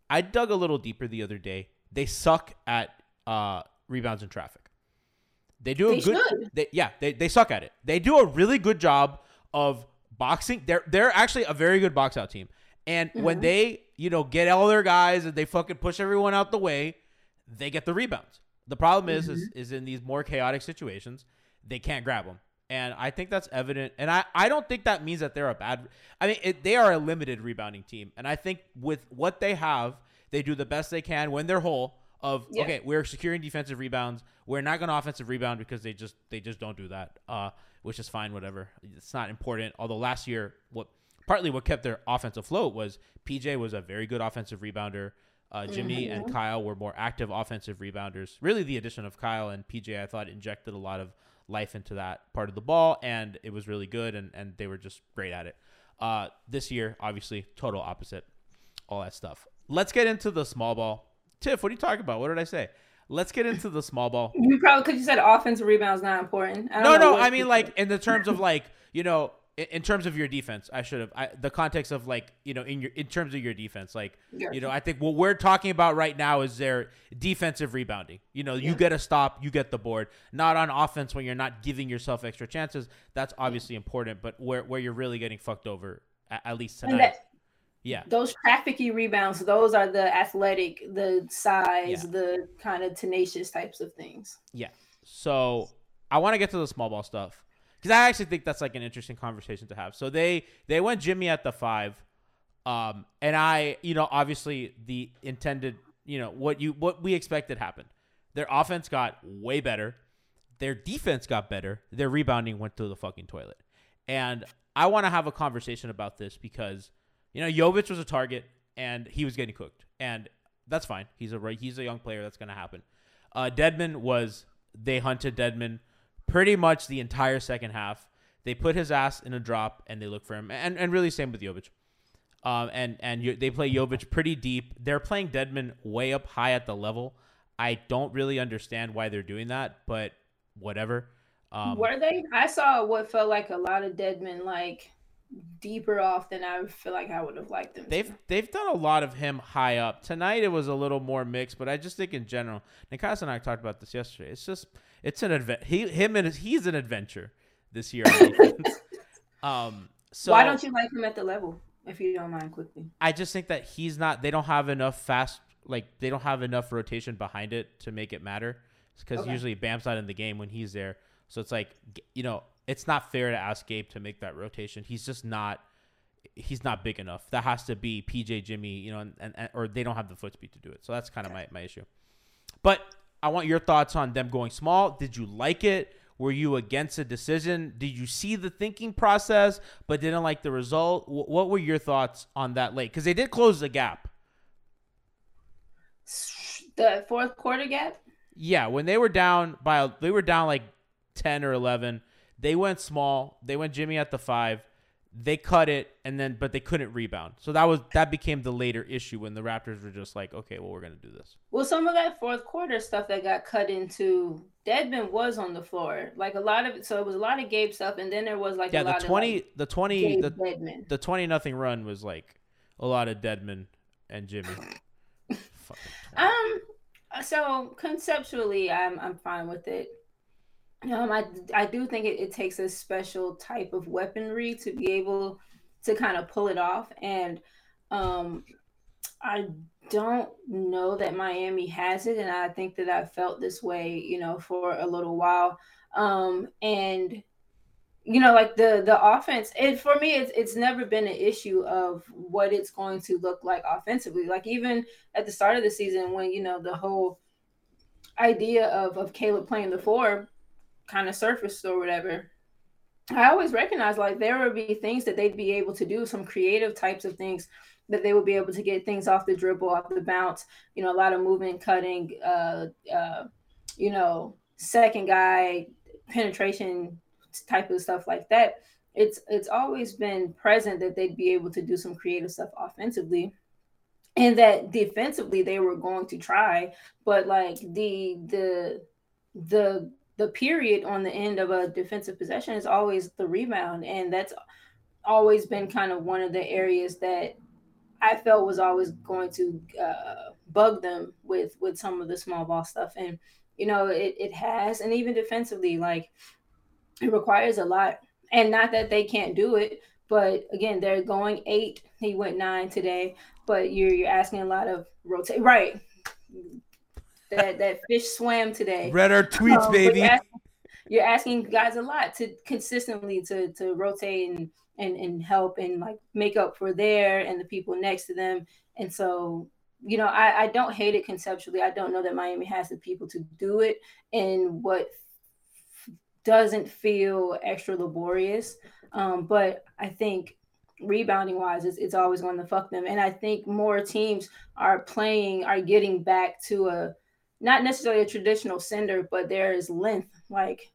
I 0.10 0.22
dug 0.22 0.50
a 0.50 0.55
little 0.55 0.79
deeper 0.79 1.07
the 1.07 1.22
other 1.22 1.38
day. 1.38 1.69
They 1.91 2.07
suck 2.07 2.53
at 2.65 2.89
uh, 3.27 3.62
rebounds 3.88 4.24
in 4.24 4.29
traffic. 4.29 4.66
They 5.61 5.73
do 5.73 5.89
a 5.89 5.95
They 5.95 6.01
good. 6.01 6.51
They, 6.53 6.67
yeah, 6.71 6.91
they, 6.99 7.13
they 7.13 7.27
suck 7.27 7.51
at 7.51 7.63
it. 7.63 7.71
They 7.83 7.99
do 7.99 8.19
a 8.19 8.25
really 8.25 8.59
good 8.59 8.79
job 8.79 9.19
of 9.53 9.85
boxing. 10.17 10.63
They're 10.65 10.83
they're 10.87 11.15
actually 11.15 11.45
a 11.45 11.53
very 11.53 11.79
good 11.79 11.93
box 11.93 12.17
out 12.17 12.29
team. 12.29 12.49
And 12.85 13.11
when 13.13 13.35
mm-hmm. 13.35 13.41
they 13.41 13.81
you 13.95 14.09
know 14.09 14.23
get 14.23 14.47
all 14.47 14.67
their 14.67 14.83
guys 14.83 15.25
and 15.25 15.35
they 15.35 15.45
fucking 15.45 15.77
push 15.77 15.99
everyone 15.99 16.33
out 16.33 16.51
the 16.51 16.57
way, 16.57 16.95
they 17.47 17.69
get 17.69 17.85
the 17.85 17.93
rebounds. 17.93 18.39
The 18.67 18.75
problem 18.75 19.13
is, 19.15 19.29
is 19.29 19.43
mm-hmm. 19.45 19.59
is 19.59 19.71
in 19.71 19.85
these 19.85 20.01
more 20.01 20.23
chaotic 20.23 20.61
situations, 20.61 21.25
they 21.65 21.79
can't 21.79 22.03
grab 22.03 22.25
them, 22.25 22.39
and 22.69 22.93
I 22.97 23.11
think 23.11 23.29
that's 23.29 23.47
evident. 23.51 23.93
And 23.97 24.11
I 24.11 24.25
I 24.35 24.49
don't 24.49 24.67
think 24.67 24.83
that 24.83 25.03
means 25.03 25.21
that 25.21 25.33
they're 25.33 25.49
a 25.49 25.55
bad. 25.55 25.87
I 26.19 26.27
mean, 26.27 26.37
it, 26.43 26.63
they 26.63 26.75
are 26.75 26.91
a 26.91 26.97
limited 26.97 27.41
rebounding 27.41 27.83
team, 27.83 28.11
and 28.17 28.27
I 28.27 28.35
think 28.35 28.59
with 28.79 28.99
what 29.09 29.39
they 29.39 29.55
have, 29.55 29.95
they 30.31 30.41
do 30.41 30.55
the 30.55 30.65
best 30.65 30.91
they 30.91 31.01
can 31.01 31.31
when 31.31 31.47
they're 31.47 31.61
whole. 31.61 31.95
Of 32.21 32.47
Yeah. 32.51 32.63
okay, 32.63 32.81
we're 32.83 33.05
securing 33.05 33.41
defensive 33.41 33.79
rebounds. 33.79 34.24
We're 34.45 34.62
not 34.62 34.79
going 34.79 34.89
to 34.89 34.95
offensive 34.95 35.29
rebound 35.29 35.59
because 35.59 35.81
they 35.81 35.93
just 35.93 36.15
they 36.29 36.39
just 36.39 36.59
don't 36.59 36.77
do 36.77 36.88
that. 36.88 37.19
Uh, 37.27 37.51
which 37.83 38.00
is 38.00 38.09
fine, 38.09 38.33
whatever. 38.33 38.69
It's 38.97 39.13
not 39.13 39.29
important. 39.29 39.74
Although 39.79 39.97
last 39.97 40.27
year, 40.27 40.55
what 40.71 40.88
partly 41.27 41.50
what 41.50 41.63
kept 41.63 41.83
their 41.83 42.01
offense 42.07 42.38
afloat 42.38 42.74
was 42.74 43.00
PJ 43.25 43.57
was 43.57 43.74
a 43.74 43.81
very 43.81 44.07
good 44.07 44.21
offensive 44.21 44.62
rebounder. 44.62 45.12
Uh, 45.51 45.65
Jimmy 45.65 46.09
and 46.09 46.29
Kyle 46.31 46.62
were 46.62 46.75
more 46.75 46.93
active 46.97 47.29
offensive 47.29 47.77
rebounders. 47.77 48.38
Really, 48.41 48.63
the 48.63 48.75
addition 48.77 49.05
of 49.05 49.17
Kyle 49.17 49.50
and 49.50 49.65
PJ, 49.65 50.01
I 50.01 50.05
thought, 50.05 50.27
injected 50.27 50.74
a 50.74 50.77
lot 50.77 51.00
of 51.00 51.13
life 51.47 51.75
into 51.75 51.93
that 51.93 52.33
part 52.33 52.50
of 52.50 52.55
the 52.55 52.62
ball, 52.62 52.97
and 53.01 53.39
it 53.43 53.53
was 53.53 53.67
really 53.67 53.88
good, 53.88 54.15
and, 54.15 54.31
and 54.33 54.55
they 54.57 54.67
were 54.67 54.77
just 54.77 55.01
great 55.15 55.31
at 55.31 55.47
it. 55.47 55.55
Uh, 56.00 56.27
this 56.50 56.69
year, 56.69 56.97
obviously, 57.00 57.45
total 57.55 57.79
opposite, 57.79 58.25
all 58.89 59.01
that 59.01 59.13
stuff. 59.13 59.47
Let's 59.69 59.93
get 59.93 60.07
into 60.07 60.31
the 60.31 60.45
small 60.45 60.75
ball. 60.75 61.05
Tiff, 61.39 61.62
what 61.63 61.70
are 61.70 61.74
you 61.74 61.77
talking 61.77 62.01
about? 62.01 62.20
What 62.20 62.29
did 62.29 62.39
I 62.39 62.44
say? 62.44 62.70
Let's 63.10 63.32
get 63.32 63.46
into 63.46 63.70
the 63.70 63.82
small 63.82 64.10
ball. 64.10 64.34
You 64.36 64.60
probably 64.60 64.84
because 64.84 65.00
you 65.00 65.06
said 65.06 65.17
offensive 65.17 65.65
rebounds 65.65 66.03
not 66.03 66.20
important. 66.20 66.70
I 66.72 66.84
don't 66.84 66.84
No, 66.84 66.98
know 66.98 67.15
no. 67.15 67.22
I 67.22 67.29
mean, 67.29 67.48
like 67.48 67.77
in 67.77 67.88
the 67.88 68.00
terms 68.00 68.27
of 68.27 68.39
like 68.50 68.65
you 68.91 69.03
know, 69.03 69.32
in, 69.56 69.82
terms 69.82 70.06
of 70.06 70.17
your 70.17 70.27
defense, 70.27 70.70
I 70.74 70.82
should 70.82 71.00
have 71.00 71.12
I, 71.15 71.29
the 71.39 71.50
context 71.50 71.91
of 71.91 72.06
like 72.06 72.34
you 72.44 72.53
know 72.53 72.63
in 72.63 72.82
your 72.82 72.91
in 72.96 73.08
terms 73.08 73.34
of 73.34 73.41
your 73.41 73.53
defense, 73.53 73.96
like 73.96 74.17
you 74.34 74.60
know, 74.60 74.70
I 74.70 74.79
think 74.82 75.00
what 75.00 75.15
we're 75.15 75.34
talking 75.36 75.72
about 75.72 75.96
right 75.96 76.17
now 76.17 76.41
is 76.41 76.58
their 76.58 76.89
defensive 77.17 77.74
rebounding. 77.74 78.20
You 78.34 78.44
know, 78.44 78.56
you 78.56 78.75
get 78.75 78.91
a 78.91 79.00
stop, 79.00 79.44
you 79.44 79.51
get 79.51 79.72
the 79.72 79.79
board. 79.79 80.10
Not 80.34 80.58
on 80.58 80.70
offense 80.70 81.15
when 81.15 81.24
you're 81.25 81.34
not 81.36 81.63
giving 81.63 81.89
yourself 81.89 82.24
extra 82.25 82.46
chances. 82.46 82.89
That's 83.13 83.34
obviously 83.38 83.75
important, 83.75 84.22
but 84.22 84.36
where 84.39 84.63
where 84.63 84.79
you're 84.82 84.94
really 84.94 85.17
getting 85.17 85.38
fucked 85.38 85.65
over, 85.67 86.01
at, 86.29 86.41
at 86.44 86.58
least 86.58 86.82
tonight. 86.82 86.98
that- 86.98 87.26
yeah, 87.88 88.03
those 88.08 88.36
trafficky 88.46 88.94
rebounds, 88.94 89.39
those 89.39 89.74
are 89.74 89.88
the 89.88 90.15
athletic, 90.15 90.84
the 90.94 91.25
size, 91.29 92.03
Yeah. 92.03 92.12
the 92.12 92.48
kind 92.60 92.84
of 92.84 92.96
tenacious 92.96 93.50
types 93.50 93.79
of 93.82 93.94
things. 93.94 94.38
Yeah. 94.53 94.70
So 95.03 95.70
I 96.12 96.17
want 96.17 96.34
to 96.34 96.38
get 96.38 96.51
to 96.51 96.58
the 96.58 96.67
small 96.67 96.89
ball 96.89 97.03
stuff 97.03 97.44
because 97.79 97.91
I 97.91 98.10
actually 98.10 98.25
think 98.25 98.44
that's 98.44 98.62
like 98.62 98.75
an 98.75 98.82
interesting 98.82 99.15
conversation 99.15 99.67
to 99.70 99.75
have. 99.75 99.96
So 99.96 100.10
they 100.10 100.46
they 100.67 100.82
went 100.82 101.01
Jimmy 101.01 101.29
at 101.29 101.44
the 101.44 101.51
five, 101.51 101.96
um, 102.65 103.06
and 103.22 103.36
I 103.36 103.77
you 103.82 103.94
know 103.94 104.08
obviously 104.12 104.74
the 104.86 105.10
intended 105.24 105.75
you 106.06 106.20
know 106.20 106.29
what 106.29 106.60
you 106.60 106.74
what 106.74 107.01
we 107.01 107.13
expected 107.13 107.58
happened. 107.58 107.88
Their 108.34 108.48
offense 108.50 108.89
got 108.89 109.17
way 109.24 109.62
better. 109.62 109.96
Their 110.60 110.75
defense 110.75 111.25
got 111.25 111.50
better. 111.50 111.82
Their 111.91 112.10
rebounding 112.10 112.60
went 112.60 112.75
to 112.77 112.88
the 112.88 112.96
fucking 112.96 113.27
toilet. 113.27 113.58
And 114.08 114.44
I 114.75 114.88
want 114.88 115.06
to 115.06 115.10
have 115.10 115.27
a 115.27 115.32
conversation 115.32 115.89
about 115.89 116.17
this 116.17 116.38
because 116.38 116.91
you 117.38 117.44
know 117.44 117.72
Jovic 117.72 117.88
was 117.88 118.00
a 118.00 118.03
target 118.03 118.46
and 118.75 119.08
he 119.08 119.24
was 119.24 119.36
getting 119.36 119.53
cooked, 119.53 119.86
and 120.00 120.27
that's 120.67 120.88
fine. 120.88 121.06
He's 121.17 121.34
a 121.34 121.39
he's 121.60 121.77
a 121.77 121.84
young 121.84 122.00
player. 122.00 122.24
That's 122.24 122.36
gonna 122.36 122.56
happen. 122.56 122.82
Uh, 123.36 123.51
Deadman 123.51 124.01
was 124.01 124.46
they 124.74 124.98
hunted 124.98 125.36
Deadman 125.36 125.79
pretty 126.27 126.56
much 126.56 126.88
the 126.88 127.00
entire 127.00 127.39
second 127.39 127.72
half. 127.72 128.08
They 128.44 128.56
put 128.56 128.75
his 128.75 128.91
ass 128.91 129.22
in 129.22 129.36
a 129.36 129.39
drop 129.39 129.84
and 129.86 130.01
they 130.01 130.08
look 130.08 130.25
for 130.25 130.34
him, 130.34 130.50
and 130.50 130.79
and 130.79 130.91
really 130.91 131.12
same 131.12 131.32
with 131.32 131.41
Jovic. 131.41 131.70
Um, 132.44 132.72
and 132.74 132.98
and 133.01 133.39
they 133.39 133.51
play 133.51 133.72
Jovic 133.72 134.10
pretty 134.10 134.36
deep. 134.36 134.74
They're 134.79 135.00
playing 135.00 135.27
Deadman 135.27 135.74
way 135.84 136.13
up 136.13 136.25
high 136.25 136.53
at 136.53 136.65
the 136.65 136.75
level. 136.75 137.17
I 137.60 137.79
don't 137.88 138.12
really 138.13 138.39
understand 138.39 138.96
why 138.96 139.10
they're 139.10 139.22
doing 139.22 139.50
that, 139.50 139.77
but 139.86 140.13
whatever. 140.58 141.10
Um, 141.51 141.77
Were 141.77 142.00
they? 142.00 142.24
I 142.34 142.48
saw 142.48 142.84
what 142.84 143.12
felt 143.12 143.29
like 143.29 143.51
a 143.51 143.58
lot 143.58 143.84
of 143.84 143.96
Deadman 143.96 144.44
like 144.44 144.91
deeper 145.60 146.00
off 146.00 146.29
than 146.29 146.43
I 146.43 146.65
feel 146.65 146.93
like 146.93 147.10
I 147.12 147.22
would 147.22 147.36
have 147.38 147.50
liked 147.50 147.75
them. 147.75 147.86
They've 147.89 148.12
they've 148.27 148.50
done 148.50 148.67
a 148.67 148.77
lot 148.77 149.03
of 149.03 149.13
him 149.15 149.39
high 149.39 149.77
up. 149.77 150.03
Tonight 150.03 150.43
it 150.43 150.48
was 150.50 150.67
a 150.67 150.74
little 150.74 151.00
more 151.00 151.25
mixed, 151.25 151.57
but 151.57 151.67
I 151.67 151.77
just 151.77 151.98
think 151.98 152.13
in 152.13 152.25
general, 152.25 152.62
Nekias 152.91 153.22
and 153.22 153.29
I 153.31 153.39
talked 153.39 153.62
about 153.62 153.79
this 153.79 153.93
yesterday. 153.93 154.31
It's 154.31 154.46
just 154.46 154.67
it's 155.03 155.24
an 155.24 155.31
advent. 155.31 155.63
He 155.65 155.88
him 155.88 156.15
and 156.15 156.25
his, 156.25 156.38
he's 156.38 156.67
an 156.67 156.75
adventure 156.75 157.31
this 157.72 157.93
year. 157.93 158.05
Um, 159.43 159.89
so 160.12 160.31
Why 160.31 160.43
don't 160.43 160.62
you 160.63 160.72
like 160.72 160.91
him 160.91 161.03
at 161.05 161.15
the 161.15 161.24
level? 161.24 161.62
If 161.86 162.01
you 162.01 162.13
don't 162.13 162.31
mind, 162.31 162.51
quickly. 162.51 162.86
I 163.00 163.12
just 163.12 163.31
think 163.31 163.48
that 163.48 163.65
he's 163.65 163.98
not. 163.98 164.22
They 164.22 164.31
don't 164.31 164.46
have 164.46 164.67
enough 164.67 165.00
fast. 165.01 165.39
Like 165.65 165.86
they 166.00 166.10
don't 166.10 166.24
have 166.24 166.41
enough 166.41 166.72
rotation 166.72 167.15
behind 167.15 167.53
it 167.53 167.79
to 167.81 167.91
make 167.91 168.13
it 168.13 168.24
matter. 168.24 168.57
Because 169.00 169.19
Okay. 169.22 169.31
usually 169.31 169.53
Bam's 169.53 169.86
not 169.86 169.98
in 169.98 170.07
the 170.07 170.13
game 170.13 170.38
when 170.39 170.50
he's 170.50 170.74
there, 170.74 170.98
so 171.29 171.39
it's 171.39 171.51
like 171.51 171.69
you 172.15 172.24
know 172.24 172.43
it's 172.67 172.86
not 172.88 173.12
fair 173.12 173.31
to 173.31 173.38
ask 173.38 173.65
Gabe 173.65 173.89
to 173.89 174.00
make 174.00 174.19
that 174.19 174.36
rotation. 174.36 174.83
He's 174.83 175.05
just 175.05 175.25
not. 175.25 175.62
He's 176.36 176.63
not 176.63 176.83
big 176.83 177.00
enough. 177.00 177.29
That 177.31 177.43
has 177.45 177.63
to 177.63 177.75
be 177.75 178.03
PJ, 178.07 178.43
Jimmy, 178.43 178.79
you 178.79 178.91
know, 178.91 179.00
and, 179.00 179.13
and, 179.19 179.50
or 179.53 179.67
they 179.67 179.81
don't 179.83 179.95
have 179.95 180.09
the 180.09 180.15
foot 180.15 180.33
speed 180.33 180.51
to 180.53 180.59
do 180.59 180.69
it. 180.69 180.86
So 180.86 180.91
that's 180.91 181.09
kind 181.09 181.25
of 181.25 181.33
my, 181.33 181.47
my 181.51 181.62
issue. 181.62 181.83
But 182.62 182.81
I 183.24 183.29
want 183.29 183.47
your 183.47 183.59
thoughts 183.59 183.95
on 183.95 184.13
them 184.13 184.29
going 184.29 184.51
small. 184.51 184.91
Did 184.91 185.17
you 185.17 185.25
like 185.25 185.63
it? 185.63 185.95
Were 186.19 186.31
you 186.31 186.55
against 186.55 186.97
the 186.97 187.05
decision? 187.05 187.74
Did 187.77 187.97
you 187.97 188.05
see 188.05 188.36
the 188.36 188.50
thinking 188.50 188.93
process 188.93 189.59
but 189.88 190.01
didn't 190.01 190.21
like 190.24 190.43
the 190.43 190.51
result? 190.51 191.05
Wh- 191.05 191.29
What 191.29 191.50
were 191.50 191.57
your 191.59 191.77
thoughts 191.77 192.27
on 192.36 192.53
that 192.55 192.75
late? 192.75 192.91
Because 192.91 193.05
they 193.05 193.13
did 193.13 193.31
close 193.31 193.59
the 193.59 193.69
gap. 193.69 194.07
The 196.75 197.05
fourth 197.07 197.36
quarter 197.36 197.65
gap. 197.65 197.97
Yeah, 198.36 198.67
when 198.67 198.86
they 198.86 198.97
were 198.97 199.09
down 199.09 199.57
by 199.63 199.91
they 200.00 200.12
were 200.12 200.21
down 200.21 200.47
like 200.47 200.63
ten 201.15 201.43
or 201.43 201.53
eleven. 201.53 202.01
They 202.39 202.56
went 202.56 202.79
small. 202.79 203.39
They 203.44 203.56
went 203.58 203.74
Jimmy 203.74 203.98
at 203.98 204.12
the 204.12 204.20
five. 204.20 204.62
They 205.20 205.36
cut 205.38 205.67
it 205.67 205.89
and 206.06 206.20
then 206.20 206.38
but 206.39 206.51
they 206.51 206.60
couldn't 206.60 206.94
rebound. 206.94 207.36
So 207.39 207.51
that 207.53 207.63
was 207.63 207.79
that 207.94 208.12
became 208.12 208.44
the 208.44 208.51
later 208.51 208.84
issue 208.84 209.20
when 209.20 209.34
the 209.34 209.41
Raptors 209.41 209.84
were 209.84 209.89
just 209.89 210.15
like, 210.15 210.34
okay, 210.34 210.60
well 210.60 210.70
we're 210.70 210.82
gonna 210.82 210.96
do 210.96 211.10
this. 211.12 211.38
Well, 211.50 211.65
some 211.65 211.88
of 211.88 211.96
that 211.96 212.20
fourth 212.20 212.46
quarter 212.46 212.79
stuff 212.79 213.08
that 213.08 213.24
got 213.24 213.44
cut 213.44 213.72
into, 213.72 214.46
Deadman 214.63 215.12
was 215.12 215.39
on 215.39 215.53
the 215.53 215.63
floor. 215.63 216.12
Like 216.15 216.36
a 216.36 216.39
lot 216.39 216.67
of 216.67 216.75
it. 216.75 216.86
So 216.86 217.00
it 217.00 217.06
was 217.06 217.15
a 217.15 217.20
lot 217.20 217.41
of 217.41 217.50
Gabe 217.50 217.74
stuff, 217.74 217.98
and 217.98 218.12
then 218.12 218.25
there 218.25 218.38
was 218.38 218.58
like 218.58 218.74
Yeah, 218.74 218.82
a 218.82 218.84
the 218.84 218.89
lot 218.91 219.00
twenty 219.01 219.38
of 219.38 219.44
the 219.56 219.65
twenty 219.65 220.01
Gabe 220.01 220.22
the 220.22 220.29
Deadman. 220.29 220.86
the 220.88 220.98
twenty 221.00 221.25
nothing 221.25 221.56
run 221.56 221.84
was 221.84 222.03
like 222.03 222.36
a 222.79 222.86
lot 222.86 223.08
of 223.08 223.20
Deadman 223.22 223.67
and 224.10 224.27
Jimmy. 224.27 224.50
Um. 226.15 226.62
So 227.24 227.75
conceptually, 227.77 228.72
I'm 228.72 229.00
I'm 229.00 229.15
fine 229.15 229.48
with 229.48 229.67
it. 229.67 229.89
Um, 230.84 231.12
I 231.12 231.25
I 231.53 231.65
do 231.65 231.88
think 231.88 232.05
it, 232.05 232.19
it 232.19 232.31
takes 232.31 232.60
a 232.60 232.69
special 232.69 233.36
type 233.36 233.74
of 233.74 233.88
weaponry 233.88 234.53
to 234.55 234.74
be 234.74 234.91
able 234.91 235.39
to 235.84 235.96
kind 235.96 236.17
of 236.17 236.27
pull 236.27 236.48
it 236.50 236.57
off, 236.57 236.91
and 237.01 237.41
um, 237.89 238.43
I 239.22 239.48
don't 239.89 240.29
know 240.48 240.96
that 240.96 241.15
Miami 241.15 241.67
has 241.67 242.07
it, 242.07 242.17
and 242.17 242.29
I 242.29 242.50
think 242.50 242.75
that 242.75 242.89
I 242.89 243.05
felt 243.05 243.41
this 243.41 243.63
way, 243.63 243.98
you 243.98 244.19
know, 244.19 244.39
for 244.39 244.77
a 244.77 244.86
little 244.86 245.17
while. 245.17 245.57
Um, 245.96 246.50
and 246.62 247.24
you 248.03 248.22
know, 248.22 248.34
like 248.34 248.55
the 248.55 248.84
the 248.86 249.03
offense, 249.03 249.51
and 249.60 249.79
for 249.79 249.96
me, 249.96 250.15
it's 250.15 250.31
it's 250.36 250.55
never 250.55 250.86
been 250.86 251.07
an 251.07 251.15
issue 251.15 251.63
of 251.63 252.03
what 252.12 252.53
it's 252.53 252.69
going 252.69 253.01
to 253.01 253.17
look 253.17 253.43
like 253.43 253.63
offensively. 253.69 254.27
Like 254.27 254.46
even 254.46 254.86
at 255.15 255.25
the 255.25 255.31
start 255.31 255.57
of 255.57 255.63
the 255.63 255.72
season, 255.72 256.12
when 256.12 256.31
you 256.31 256.41
know 256.43 256.62
the 256.62 256.75
whole 256.75 257.19
idea 258.19 258.67
of 258.67 258.98
of 258.98 259.12
Caleb 259.12 259.48
playing 259.48 259.72
the 259.72 259.77
four 259.77 260.29
kind 260.88 261.08
of 261.08 261.15
surfaced 261.15 261.65
or 261.65 261.77
whatever. 261.77 262.32
I 263.12 263.29
always 263.29 263.53
recognize 263.53 263.98
like 263.98 264.20
there 264.20 264.39
would 264.39 264.56
be 264.56 264.74
things 264.75 265.06
that 265.06 265.15
they'd 265.15 265.38
be 265.38 265.51
able 265.53 265.74
to 265.74 265.86
do, 265.86 266.06
some 266.06 266.25
creative 266.25 266.75
types 266.75 267.06
of 267.06 267.15
things 267.15 267.48
that 267.89 268.03
they 268.03 268.13
would 268.13 268.25
be 268.25 268.36
able 268.36 268.53
to 268.53 268.62
get 268.62 268.86
things 268.86 269.08
off 269.08 269.25
the 269.25 269.36
dribble, 269.36 269.70
off 269.70 269.89
the 269.89 270.01
bounce, 270.01 270.46
you 270.75 270.84
know, 270.84 270.91
a 270.91 270.98
lot 270.98 271.13
of 271.13 271.22
movement, 271.22 271.62
cutting, 271.62 272.20
uh, 272.25 272.65
uh, 272.94 273.24
you 273.77 273.91
know, 273.91 274.36
second 274.58 275.06
guy 275.06 275.67
penetration 276.10 277.00
type 277.48 277.70
of 277.70 277.82
stuff 277.82 278.08
like 278.08 278.27
that. 278.29 278.56
It's 278.94 279.20
it's 279.27 279.48
always 279.48 279.94
been 279.94 280.34
present 280.34 280.79
that 280.79 280.96
they'd 280.96 281.15
be 281.15 281.34
able 281.34 281.51
to 281.51 281.62
do 281.62 281.77
some 281.77 281.96
creative 281.96 282.32
stuff 282.32 282.50
offensively. 282.58 283.34
And 284.15 284.38
that 284.39 284.72
defensively 284.72 285.44
they 285.44 285.60
were 285.60 285.75
going 285.75 286.08
to 286.08 286.17
try, 286.17 286.74
but 287.06 287.27
like 287.27 287.60
the 287.60 288.17
the 288.25 288.82
the 289.36 289.91
the 290.17 290.27
period 290.29 290.83
on 290.83 291.03
the 291.03 291.12
end 291.12 291.39
of 291.39 291.51
a 291.51 291.67
defensive 291.67 292.17
possession 292.17 292.55
is 292.55 292.65
always 292.65 293.12
the 293.17 293.27
rebound 293.27 293.86
and 293.86 294.12
that's 294.12 294.33
always 295.05 295.45
been 295.45 295.67
kind 295.67 295.91
of 295.91 296.03
one 296.03 296.21
of 296.21 296.33
the 296.33 296.45
areas 296.50 296.97
that 297.00 297.38
I 298.01 298.17
felt 298.17 298.45
was 298.45 298.59
always 298.59 298.91
going 298.91 299.31
to 299.31 299.62
uh, 299.81 300.31
bug 300.51 300.81
them 300.81 301.13
with 301.24 301.55
with 301.59 301.77
some 301.77 302.01
of 302.01 302.07
the 302.07 302.17
small 302.17 302.45
ball 302.45 302.63
stuff. 302.63 302.93
And 302.95 303.17
you 303.57 303.65
know 303.65 303.88
it, 303.88 304.15
it 304.19 304.33
has 304.33 304.81
and 304.81 304.93
even 304.93 305.13
defensively 305.13 305.77
like 305.77 306.09
it 307.01 307.12
requires 307.12 307.57
a 307.57 307.65
lot. 307.65 308.00
And 308.31 308.51
not 308.51 308.71
that 308.74 308.89
they 308.89 309.03
can't 309.03 309.36
do 309.36 309.55
it 309.55 309.81
but 310.09 310.47
again 310.51 310.79
they're 310.79 311.03
going 311.03 311.41
eight. 311.45 311.81
He 312.00 312.15
went 312.15 312.38
nine 312.38 312.69
today 312.69 313.15
but 313.45 313.71
you're 313.71 313.93
you're 313.93 314.09
asking 314.09 314.41
a 314.41 314.45
lot 314.45 314.67
of 314.67 314.86
rotate 315.05 315.41
right 315.41 315.79
that 317.31 317.57
that 317.60 317.79
fish 317.88 318.07
swam 318.07 318.53
today. 318.53 318.91
Read 318.91 319.12
our 319.12 319.24
tweets, 319.24 319.65
Um, 319.65 319.72
baby. 319.72 320.00
You're 320.00 320.10
asking, 320.10 320.39
you're 320.89 321.05
asking 321.05 321.43
guys 321.43 321.75
a 321.75 321.81
lot 321.81 322.15
to 322.15 322.34
consistently 322.46 323.22
to 323.24 323.51
to 323.53 323.74
rotate 323.74 324.29
and, 324.29 324.50
and 324.77 324.96
and 324.96 325.24
help 325.24 325.57
and 325.57 325.79
like 325.79 326.00
make 326.13 326.38
up 326.38 326.57
for 326.57 326.74
there 326.74 327.19
and 327.19 327.39
the 327.39 327.46
people 327.46 327.75
next 327.75 328.05
to 328.05 328.13
them. 328.13 328.46
And 328.77 328.93
so, 328.93 329.48
you 329.84 329.98
know, 329.98 330.05
I, 330.05 330.43
I 330.43 330.48
don't 330.48 330.74
hate 330.74 330.96
it 330.96 331.05
conceptually. 331.05 331.62
I 331.62 331.72
don't 331.72 331.91
know 331.91 332.03
that 332.03 332.15
Miami 332.15 332.46
has 332.46 332.69
the 332.69 332.77
people 332.77 333.07
to 333.07 333.19
do 333.39 333.62
it 333.62 333.81
in 334.12 334.62
what 334.62 334.88
doesn't 336.24 336.69
feel 336.69 337.38
extra 337.43 337.75
laborious. 337.75 338.57
Um, 338.91 339.25
but 339.25 339.63
I 339.79 339.89
think 339.89 340.38
rebounding 340.81 341.39
wise, 341.39 341.65
it's, 341.65 341.77
it's 341.77 341.96
always 341.96 342.22
going 342.22 342.38
to 342.38 342.46
fuck 342.46 342.69
them. 342.69 342.86
And 342.88 343.00
I 343.00 343.10
think 343.10 343.48
more 343.48 343.79
teams 343.81 344.29
are 344.57 344.79
playing, 344.79 345.43
are 345.46 345.62
getting 345.62 346.03
back 346.03 346.41
to 346.43 346.67
a 346.67 346.93
not 347.39 347.63
necessarily 347.63 348.01
a 348.01 348.06
traditional 348.06 348.60
center, 348.60 349.08
but 349.10 349.29
there 349.29 349.53
is 349.53 349.70
length. 349.70 350.10
Like 350.29 350.72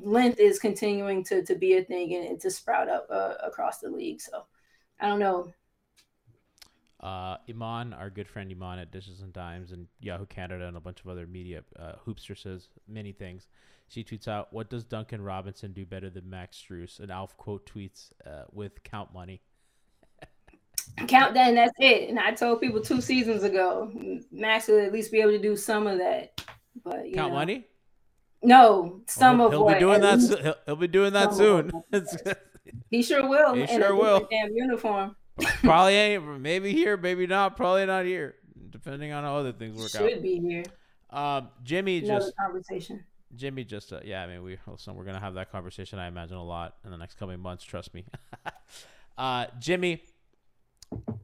length 0.00 0.40
is 0.40 0.58
continuing 0.58 1.24
to 1.24 1.44
to 1.44 1.54
be 1.54 1.74
a 1.76 1.84
thing 1.84 2.14
and, 2.14 2.26
and 2.26 2.40
to 2.40 2.50
sprout 2.50 2.88
up 2.88 3.06
uh, 3.10 3.34
across 3.42 3.78
the 3.80 3.90
league. 3.90 4.20
So 4.20 4.44
I 5.00 5.08
don't 5.08 5.18
know. 5.18 5.52
uh, 7.00 7.36
Iman, 7.48 7.92
our 7.92 8.08
good 8.08 8.28
friend 8.28 8.50
Iman 8.50 8.78
at 8.78 8.90
Dishes 8.90 9.20
and 9.20 9.32
Dimes 9.32 9.72
and 9.72 9.86
Yahoo 10.00 10.26
Canada 10.26 10.66
and 10.66 10.76
a 10.76 10.80
bunch 10.80 11.00
of 11.00 11.08
other 11.08 11.26
media, 11.26 11.62
uh, 11.78 11.92
Hoopster 12.06 12.36
says 12.36 12.68
many 12.88 13.12
things. 13.12 13.46
She 13.88 14.02
tweets 14.02 14.26
out, 14.26 14.52
"What 14.52 14.70
does 14.70 14.84
Duncan 14.84 15.20
Robinson 15.20 15.74
do 15.74 15.84
better 15.84 16.08
than 16.08 16.30
Max 16.30 16.56
Strus?" 16.56 17.00
And 17.00 17.10
Alf 17.10 17.36
quote 17.36 17.66
tweets 17.66 18.10
uh, 18.26 18.44
with 18.50 18.82
count 18.82 19.12
money. 19.12 19.42
Count 21.08 21.34
that, 21.34 21.48
and 21.48 21.56
that's 21.56 21.72
it. 21.78 22.08
And 22.08 22.18
I 22.18 22.32
told 22.32 22.60
people 22.60 22.80
two 22.80 23.00
seasons 23.00 23.42
ago, 23.42 23.90
Max 24.30 24.68
will 24.68 24.80
at 24.84 24.92
least 24.92 25.10
be 25.12 25.20
able 25.20 25.32
to 25.32 25.38
do 25.40 25.56
some 25.56 25.86
of 25.86 25.98
that. 25.98 26.40
But 26.84 27.08
you 27.08 27.14
Count 27.14 27.32
know. 27.32 27.38
money. 27.38 27.66
No, 28.42 29.00
some 29.06 29.38
Well, 29.38 29.46
of 29.46 29.52
he'll 29.52 29.64
what 29.64 29.74
be 29.74 29.80
doing 29.80 30.00
that. 30.02 30.18
least- 30.18 30.38
he'll, 30.38 30.54
he'll 30.66 30.76
be 30.76 30.88
doing 30.88 31.12
that 31.14 31.34
soon. 31.34 31.72
He 32.90 33.02
sure 33.02 33.28
will. 33.28 33.54
He 33.54 33.66
sure 33.66 33.94
will. 33.94 34.26
Damn 34.30 34.52
uniform. 34.54 35.14
Probably 35.62 35.94
ain't. 35.94 36.24
Maybe 36.40 36.72
here, 36.72 36.96
maybe 36.96 37.26
not. 37.26 37.56
Probably 37.56 37.84
not 37.86 38.04
here. 38.04 38.36
Depending 38.70 39.12
on 39.12 39.22
how 39.24 39.36
other 39.36 39.52
things 39.52 39.76
work 39.76 39.94
out. 39.94 40.08
He 40.08 40.14
Should 40.14 40.22
be 40.22 40.40
here. 40.40 40.64
Um, 41.10 41.48
Jimmy 41.62 41.98
Another 41.98 42.20
just 42.26 42.36
conversation. 42.36 43.04
Jimmy 43.36 43.64
just 43.64 43.92
uh, 43.92 44.00
yeah, 44.04 44.22
I 44.22 44.26
mean 44.28 44.42
we 44.42 44.58
listen, 44.66 44.94
we're 44.94 45.04
gonna 45.04 45.20
have 45.20 45.34
that 45.34 45.50
conversation 45.52 45.98
I 45.98 46.06
imagine 46.08 46.36
a 46.36 46.44
lot 46.44 46.76
in 46.84 46.90
the 46.90 46.96
next 46.96 47.18
coming 47.18 47.38
months, 47.40 47.64
trust 47.64 47.92
me. 47.94 48.04
uh 49.18 49.46
Jimmy, 49.60 50.02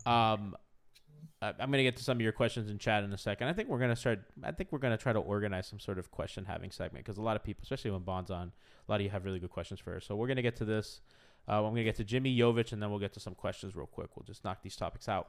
um 0.06 0.56
I'm 1.42 1.70
gonna 1.70 1.82
get 1.82 1.96
to 1.96 2.04
some 2.04 2.18
of 2.18 2.20
your 2.20 2.32
questions 2.32 2.68
in 2.70 2.78
chat 2.78 3.02
in 3.02 3.12
a 3.12 3.18
second. 3.18 3.48
I 3.48 3.54
think 3.54 3.68
we're 3.68 3.78
gonna 3.78 3.96
start 3.96 4.20
I 4.42 4.52
think 4.52 4.72
we're 4.72 4.78
gonna 4.78 4.98
try 4.98 5.12
to 5.12 5.18
organize 5.18 5.66
some 5.66 5.80
sort 5.80 5.98
of 5.98 6.10
question 6.10 6.44
having 6.44 6.70
segment 6.70 7.04
because 7.04 7.16
a 7.16 7.22
lot 7.22 7.36
of 7.36 7.42
people, 7.42 7.62
especially 7.62 7.92
when 7.92 8.02
Bond's 8.02 8.30
on, 8.30 8.52
a 8.86 8.90
lot 8.90 9.00
of 9.00 9.02
you 9.02 9.10
have 9.10 9.24
really 9.24 9.38
good 9.38 9.50
questions 9.50 9.80
for 9.80 9.92
her. 9.92 10.00
So 10.00 10.16
we're 10.16 10.28
gonna 10.28 10.42
get 10.42 10.56
to 10.56 10.64
this. 10.64 11.00
Uh, 11.48 11.64
I'm 11.64 11.72
gonna 11.72 11.84
get 11.84 11.96
to 11.96 12.04
Jimmy 12.04 12.36
Jovic 12.36 12.72
and 12.72 12.82
then 12.82 12.90
we'll 12.90 12.98
get 12.98 13.14
to 13.14 13.20
some 13.20 13.34
questions 13.34 13.74
real 13.74 13.86
quick. 13.86 14.10
We'll 14.16 14.26
just 14.26 14.44
knock 14.44 14.62
these 14.62 14.76
topics 14.76 15.08
out. 15.08 15.28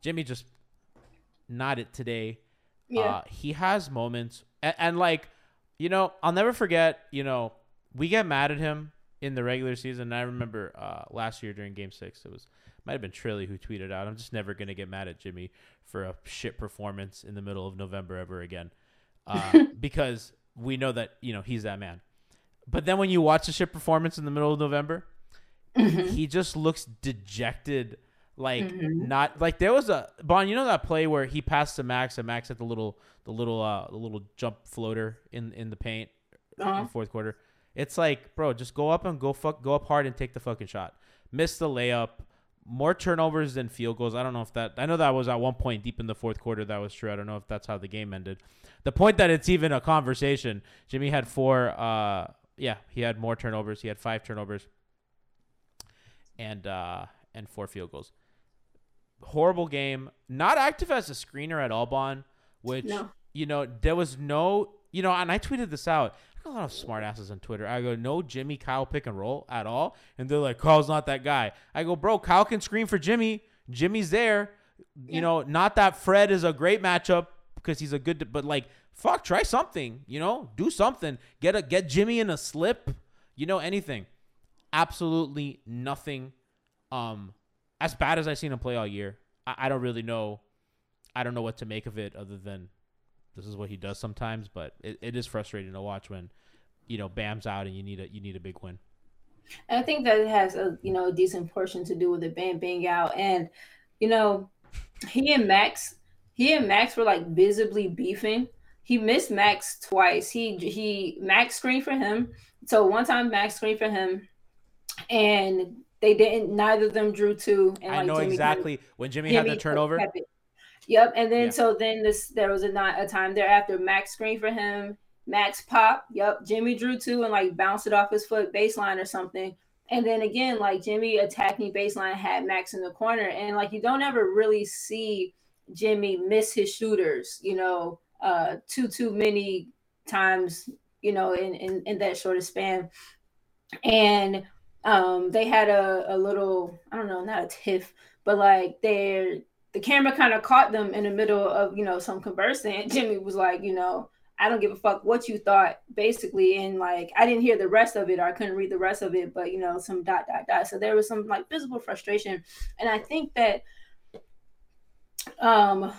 Jimmy 0.00 0.24
just 0.24 0.44
nodded 1.48 1.92
today. 1.92 2.38
Yeah. 2.88 3.00
Uh, 3.00 3.22
he 3.28 3.52
has 3.52 3.90
moments, 3.90 4.44
and, 4.62 4.74
and 4.78 4.98
like, 4.98 5.28
you 5.78 5.88
know, 5.88 6.12
I'll 6.22 6.32
never 6.32 6.52
forget. 6.52 7.00
You 7.10 7.24
know, 7.24 7.52
we 7.94 8.08
get 8.08 8.26
mad 8.26 8.50
at 8.50 8.58
him 8.58 8.92
in 9.20 9.34
the 9.34 9.44
regular 9.44 9.76
season. 9.76 10.02
And 10.02 10.14
I 10.14 10.22
remember 10.22 10.72
uh, 10.76 11.04
last 11.10 11.42
year 11.42 11.52
during 11.52 11.74
Game 11.74 11.92
Six, 11.92 12.24
it 12.24 12.32
was 12.32 12.46
might 12.84 12.92
have 12.92 13.00
been 13.00 13.10
Trilly 13.10 13.46
who 13.46 13.58
tweeted 13.58 13.92
out, 13.92 14.06
"I'm 14.06 14.16
just 14.16 14.32
never 14.32 14.54
gonna 14.54 14.74
get 14.74 14.88
mad 14.88 15.08
at 15.08 15.18
Jimmy 15.18 15.50
for 15.84 16.04
a 16.04 16.14
shit 16.24 16.58
performance 16.58 17.24
in 17.24 17.34
the 17.34 17.42
middle 17.42 17.66
of 17.66 17.76
November 17.76 18.16
ever 18.16 18.40
again," 18.40 18.70
uh, 19.26 19.64
because 19.80 20.32
we 20.56 20.76
know 20.76 20.92
that 20.92 21.14
you 21.20 21.32
know 21.32 21.42
he's 21.42 21.64
that 21.64 21.78
man. 21.78 22.00
But 22.66 22.84
then 22.84 22.98
when 22.98 23.10
you 23.10 23.20
watch 23.20 23.46
the 23.46 23.52
shit 23.52 23.72
performance 23.72 24.18
in 24.18 24.24
the 24.24 24.30
middle 24.30 24.52
of 24.52 24.60
November, 24.60 25.04
he 25.76 26.26
just 26.26 26.56
looks 26.56 26.84
dejected 26.84 27.98
like 28.40 28.72
not 28.74 29.40
like 29.40 29.58
there 29.58 29.72
was 29.72 29.88
a 29.88 30.08
Bond, 30.22 30.48
you 30.48 30.56
know 30.56 30.64
that 30.64 30.82
play 30.82 31.06
where 31.06 31.26
he 31.26 31.40
passed 31.42 31.76
to 31.76 31.82
Max 31.82 32.18
and 32.18 32.26
Max 32.26 32.48
had 32.48 32.58
the 32.58 32.64
little 32.64 32.98
the 33.24 33.30
little 33.32 33.60
uh 33.62 33.86
the 33.90 33.96
little 33.96 34.22
jump 34.36 34.56
floater 34.64 35.18
in 35.30 35.52
in 35.52 35.70
the 35.70 35.76
paint 35.76 36.08
in 36.58 36.62
Uh-huh. 36.66 36.82
the 36.82 36.88
fourth 36.88 37.10
quarter. 37.10 37.36
It's 37.74 37.96
like, 37.96 38.34
bro, 38.34 38.52
just 38.52 38.74
go 38.74 38.88
up 38.90 39.04
and 39.04 39.20
go 39.20 39.32
fuck 39.32 39.62
go 39.62 39.74
up 39.74 39.86
hard 39.86 40.06
and 40.06 40.16
take 40.16 40.32
the 40.34 40.40
fucking 40.40 40.66
shot. 40.66 40.94
Miss 41.30 41.58
the 41.58 41.68
layup. 41.68 42.10
More 42.66 42.94
turnovers 42.94 43.54
than 43.54 43.68
field 43.68 43.96
goals. 43.96 44.14
I 44.14 44.22
don't 44.22 44.32
know 44.32 44.42
if 44.42 44.52
that 44.52 44.74
I 44.76 44.86
know 44.86 44.96
that 44.98 45.10
was 45.14 45.28
at 45.28 45.40
one 45.40 45.54
point 45.54 45.82
deep 45.82 45.98
in 45.98 46.06
the 46.06 46.14
fourth 46.14 46.38
quarter 46.38 46.64
that 46.64 46.76
was 46.78 46.92
true. 46.94 47.10
I 47.12 47.16
don't 47.16 47.26
know 47.26 47.36
if 47.38 47.46
that's 47.48 47.66
how 47.66 47.78
the 47.78 47.88
game 47.88 48.12
ended. 48.14 48.38
The 48.84 48.92
point 48.92 49.16
that 49.18 49.28
it's 49.30 49.48
even 49.48 49.72
a 49.72 49.80
conversation, 49.80 50.62
Jimmy 50.88 51.10
had 51.10 51.26
four 51.26 51.70
uh 51.70 52.32
yeah, 52.56 52.76
he 52.90 53.00
had 53.00 53.18
more 53.18 53.34
turnovers. 53.34 53.80
He 53.82 53.88
had 53.88 53.98
five 53.98 54.22
turnovers 54.22 54.66
and 56.38 56.66
uh 56.66 57.06
and 57.34 57.48
four 57.48 57.66
field 57.66 57.90
goals. 57.90 58.12
Horrible 59.22 59.66
game. 59.68 60.10
Not 60.28 60.58
active 60.58 60.90
as 60.90 61.10
a 61.10 61.12
screener 61.14 61.62
at 61.62 61.70
all, 61.70 61.86
Bon, 61.86 62.24
which 62.62 62.84
No. 62.86 63.10
you 63.32 63.46
know, 63.46 63.66
there 63.80 63.96
was 63.96 64.16
no, 64.18 64.72
you 64.92 65.02
know, 65.02 65.12
and 65.12 65.30
I 65.30 65.38
tweeted 65.38 65.70
this 65.70 65.86
out. 65.88 66.14
I 66.38 66.42
got 66.44 66.50
a 66.50 66.54
lot 66.54 66.64
of 66.64 66.72
smart 66.72 67.04
asses 67.04 67.30
on 67.30 67.38
Twitter. 67.40 67.66
I 67.66 67.82
go, 67.82 67.94
no 67.94 68.22
Jimmy 68.22 68.56
Kyle 68.56 68.86
pick 68.86 69.06
and 69.06 69.18
roll 69.18 69.44
at 69.48 69.66
all. 69.66 69.96
And 70.16 70.28
they're 70.28 70.38
like, 70.38 70.58
Kyle's 70.58 70.88
not 70.88 71.06
that 71.06 71.22
guy. 71.22 71.52
I 71.74 71.84
go, 71.84 71.96
bro, 71.96 72.18
Kyle 72.18 72.44
can 72.44 72.60
screen 72.60 72.86
for 72.86 72.98
Jimmy. 72.98 73.42
Jimmy's 73.68 74.10
there. 74.10 74.50
You 75.06 75.20
know, 75.20 75.42
not 75.42 75.76
that 75.76 75.96
Fred 75.96 76.30
is 76.30 76.42
a 76.44 76.52
great 76.52 76.82
matchup 76.82 77.26
because 77.56 77.78
he's 77.78 77.92
a 77.92 77.98
good, 77.98 78.32
but 78.32 78.44
like, 78.44 78.64
fuck, 78.94 79.22
try 79.22 79.42
something. 79.42 80.00
You 80.06 80.18
know, 80.18 80.48
do 80.56 80.70
something. 80.70 81.18
Get 81.40 81.54
a 81.54 81.60
get 81.62 81.88
Jimmy 81.88 82.18
in 82.20 82.30
a 82.30 82.38
slip. 82.38 82.90
You 83.36 83.44
know, 83.46 83.58
anything. 83.58 84.06
Absolutely 84.72 85.60
nothing. 85.66 86.32
Um, 86.92 87.34
as 87.80 87.94
bad 87.94 88.18
as 88.18 88.28
I've 88.28 88.38
seen 88.38 88.52
him 88.52 88.58
play 88.58 88.76
all 88.76 88.86
year, 88.86 89.18
I, 89.46 89.54
I 89.58 89.68
don't 89.68 89.80
really 89.80 90.02
know. 90.02 90.40
I 91.14 91.24
don't 91.24 91.34
know 91.34 91.42
what 91.42 91.58
to 91.58 91.66
make 91.66 91.86
of 91.86 91.98
it 91.98 92.14
other 92.14 92.36
than 92.36 92.68
this 93.36 93.46
is 93.46 93.56
what 93.56 93.68
he 93.68 93.76
does 93.76 93.98
sometimes. 93.98 94.48
But 94.48 94.74
it, 94.80 94.98
it 95.00 95.16
is 95.16 95.26
frustrating 95.26 95.72
to 95.72 95.80
watch 95.80 96.10
when, 96.10 96.30
you 96.86 96.98
know, 96.98 97.08
Bam's 97.08 97.46
out 97.46 97.66
and 97.66 97.76
you 97.76 97.82
need 97.82 98.00
a 98.00 98.08
you 98.08 98.20
need 98.20 98.36
a 98.36 98.40
big 98.40 98.58
win. 98.62 98.78
I 99.68 99.82
think 99.82 100.04
that 100.04 100.18
it 100.18 100.28
has 100.28 100.54
a 100.54 100.78
you 100.82 100.92
know 100.92 101.08
a 101.08 101.12
decent 101.12 101.52
portion 101.52 101.84
to 101.84 101.94
do 101.94 102.10
with 102.10 102.20
the 102.20 102.28
Bam 102.28 102.58
being 102.58 102.86
out, 102.86 103.16
and 103.16 103.48
you 103.98 104.08
know, 104.08 104.50
he 105.08 105.32
and 105.32 105.46
Max, 105.46 105.96
he 106.34 106.52
and 106.54 106.68
Max 106.68 106.96
were 106.96 107.04
like 107.04 107.26
visibly 107.28 107.88
beefing. 107.88 108.48
He 108.82 108.98
missed 108.98 109.30
Max 109.30 109.78
twice. 109.80 110.30
He 110.30 110.56
he 110.56 111.18
Max 111.20 111.56
screened 111.56 111.84
for 111.84 111.92
him. 111.92 112.30
So 112.66 112.86
one 112.86 113.04
time 113.04 113.30
Max 113.30 113.56
screened 113.56 113.78
for 113.78 113.88
him, 113.90 114.28
and 115.08 115.76
they 116.00 116.14
didn't. 116.14 116.54
Neither 116.54 116.86
of 116.86 116.92
them 116.94 117.12
drew 117.12 117.34
two. 117.34 117.74
And 117.82 117.92
I 117.92 117.98
like 117.98 118.06
know 118.06 118.20
Jimmy 118.20 118.32
exactly 118.32 118.80
when 118.96 119.10
Jimmy, 119.10 119.32
had 119.34 119.46
the 119.46 119.56
turnover. 119.56 119.98
Yep, 120.86 121.12
and 121.14 121.30
then 121.30 121.44
Yeah. 121.46 121.50
so 121.50 121.74
then 121.78 122.02
this 122.02 122.28
there 122.28 122.50
was 122.50 122.62
a 122.62 122.68
not 122.68 123.00
a 123.00 123.06
time 123.06 123.34
thereafter. 123.34 123.78
Max 123.78 124.12
screened 124.12 124.40
for 124.40 124.50
him. 124.50 124.96
Max 125.26 125.60
pop. 125.60 126.06
Yep, 126.12 126.44
Jimmy 126.46 126.74
drew 126.74 126.98
two 126.98 127.22
and 127.22 127.30
like 127.30 127.56
bounced 127.56 127.86
it 127.86 127.92
off 127.92 128.10
his 128.10 128.26
foot 128.26 128.52
baseline 128.52 129.00
or 129.00 129.04
something. 129.04 129.54
And 129.90 130.06
then 130.06 130.22
again, 130.22 130.58
like 130.58 130.82
Jimmy 130.82 131.18
attacking 131.18 131.72
baseline 131.72 132.14
had 132.14 132.44
Max 132.44 132.74
in 132.74 132.82
the 132.82 132.90
corner, 132.90 133.28
and 133.28 133.56
like 133.56 133.72
you 133.72 133.82
don't 133.82 134.02
ever 134.02 134.32
really 134.32 134.64
see 134.64 135.34
Jimmy 135.72 136.16
miss 136.16 136.52
his 136.52 136.74
shooters. 136.74 137.38
You 137.42 137.56
know, 137.56 138.00
uh, 138.20 138.56
too 138.66 138.88
too 138.88 139.12
many 139.12 139.68
times. 140.08 140.68
You 141.02 141.12
know, 141.12 141.34
in 141.34 141.54
in, 141.54 141.82
in 141.86 141.98
that 141.98 142.16
short 142.16 142.36
of 142.36 142.44
span, 142.44 142.90
and 143.84 144.44
um 144.84 145.30
they 145.30 145.46
had 145.46 145.68
a, 145.68 146.14
a 146.14 146.16
little 146.16 146.78
i 146.90 146.96
don't 146.96 147.06
know 147.06 147.24
not 147.24 147.44
a 147.44 147.48
tiff 147.48 147.92
but 148.24 148.38
like 148.38 148.80
they're 148.82 149.38
the 149.72 149.80
camera 149.80 150.12
kind 150.12 150.32
of 150.32 150.42
caught 150.42 150.72
them 150.72 150.94
in 150.94 151.04
the 151.04 151.10
middle 151.10 151.48
of 151.48 151.76
you 151.76 151.84
know 151.84 151.98
some 151.98 152.20
conversing. 152.20 152.88
Jimmy 152.90 153.18
was 153.18 153.34
like 153.34 153.62
you 153.62 153.74
know 153.74 154.10
i 154.38 154.48
don't 154.48 154.60
give 154.60 154.72
a 154.72 154.76
fuck 154.76 155.04
what 155.04 155.28
you 155.28 155.38
thought 155.38 155.80
basically 155.94 156.56
and 156.56 156.78
like 156.78 157.10
i 157.16 157.26
didn't 157.26 157.42
hear 157.42 157.58
the 157.58 157.68
rest 157.68 157.96
of 157.96 158.08
it. 158.10 158.18
Or 158.18 158.24
i 158.24 158.32
couldn't 158.32 158.56
read 158.56 158.70
the 158.70 158.78
rest 158.78 159.02
of 159.02 159.14
it 159.14 159.34
but 159.34 159.52
you 159.52 159.58
know 159.58 159.78
some 159.78 160.02
dot 160.02 160.24
dot 160.26 160.46
dot. 160.48 160.66
So 160.66 160.78
there 160.78 160.96
was 160.96 161.06
some 161.06 161.26
like 161.26 161.48
visible 161.48 161.78
frustration 161.78 162.42
and 162.78 162.88
i 162.88 162.98
think 162.98 163.32
that 163.34 163.62
um 165.38 165.92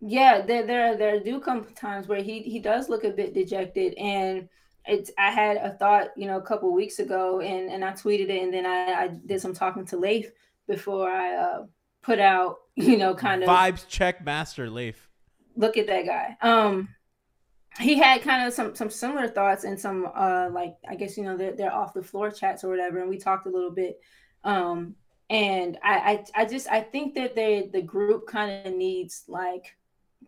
yeah 0.00 0.42
there 0.42 0.66
there 0.66 0.96
there 0.96 1.20
do 1.20 1.40
come 1.40 1.64
times 1.74 2.08
where 2.08 2.22
he 2.22 2.40
he 2.40 2.58
does 2.58 2.88
look 2.88 3.04
a 3.04 3.10
bit 3.10 3.32
dejected 3.32 3.94
and 3.94 4.48
it's 4.86 5.10
I 5.18 5.30
had 5.30 5.56
a 5.56 5.70
thought, 5.70 6.08
you 6.16 6.26
know, 6.26 6.36
a 6.36 6.42
couple 6.42 6.72
weeks 6.72 6.98
ago, 6.98 7.40
and 7.40 7.70
and 7.70 7.84
I 7.84 7.92
tweeted 7.92 8.28
it, 8.28 8.42
and 8.42 8.52
then 8.52 8.66
I, 8.66 8.92
I 8.92 9.08
did 9.26 9.40
some 9.40 9.54
talking 9.54 9.84
to 9.86 9.96
Leif 9.96 10.30
before 10.68 11.10
I 11.10 11.34
uh, 11.34 11.66
put 12.02 12.18
out, 12.18 12.56
you 12.76 12.96
know, 12.96 13.14
kind 13.14 13.42
of 13.42 13.48
Vibes 13.48 13.86
check 13.88 14.24
master 14.24 14.70
Leif. 14.70 15.08
look 15.56 15.76
at 15.76 15.86
that 15.86 16.06
guy. 16.06 16.36
Um, 16.40 16.88
he 17.78 17.96
had 17.96 18.22
kind 18.22 18.46
of 18.46 18.54
some 18.54 18.74
some 18.74 18.90
similar 18.90 19.28
thoughts 19.28 19.64
and 19.64 19.78
some 19.78 20.08
uh 20.14 20.48
like 20.50 20.76
I 20.88 20.94
guess 20.94 21.16
you 21.16 21.24
know 21.24 21.36
they're, 21.36 21.54
they're 21.54 21.74
off 21.74 21.92
the 21.92 22.02
floor 22.02 22.30
chats 22.30 22.64
or 22.64 22.68
whatever, 22.68 23.00
and 23.00 23.08
we 23.10 23.18
talked 23.18 23.46
a 23.46 23.50
little 23.50 23.72
bit. 23.72 24.00
Um, 24.44 24.94
and 25.28 25.78
I 25.82 26.24
I, 26.34 26.42
I 26.42 26.44
just 26.44 26.68
I 26.68 26.80
think 26.80 27.14
that 27.14 27.34
they 27.34 27.68
the 27.72 27.82
group 27.82 28.26
kind 28.26 28.66
of 28.66 28.74
needs 28.74 29.24
like 29.28 29.76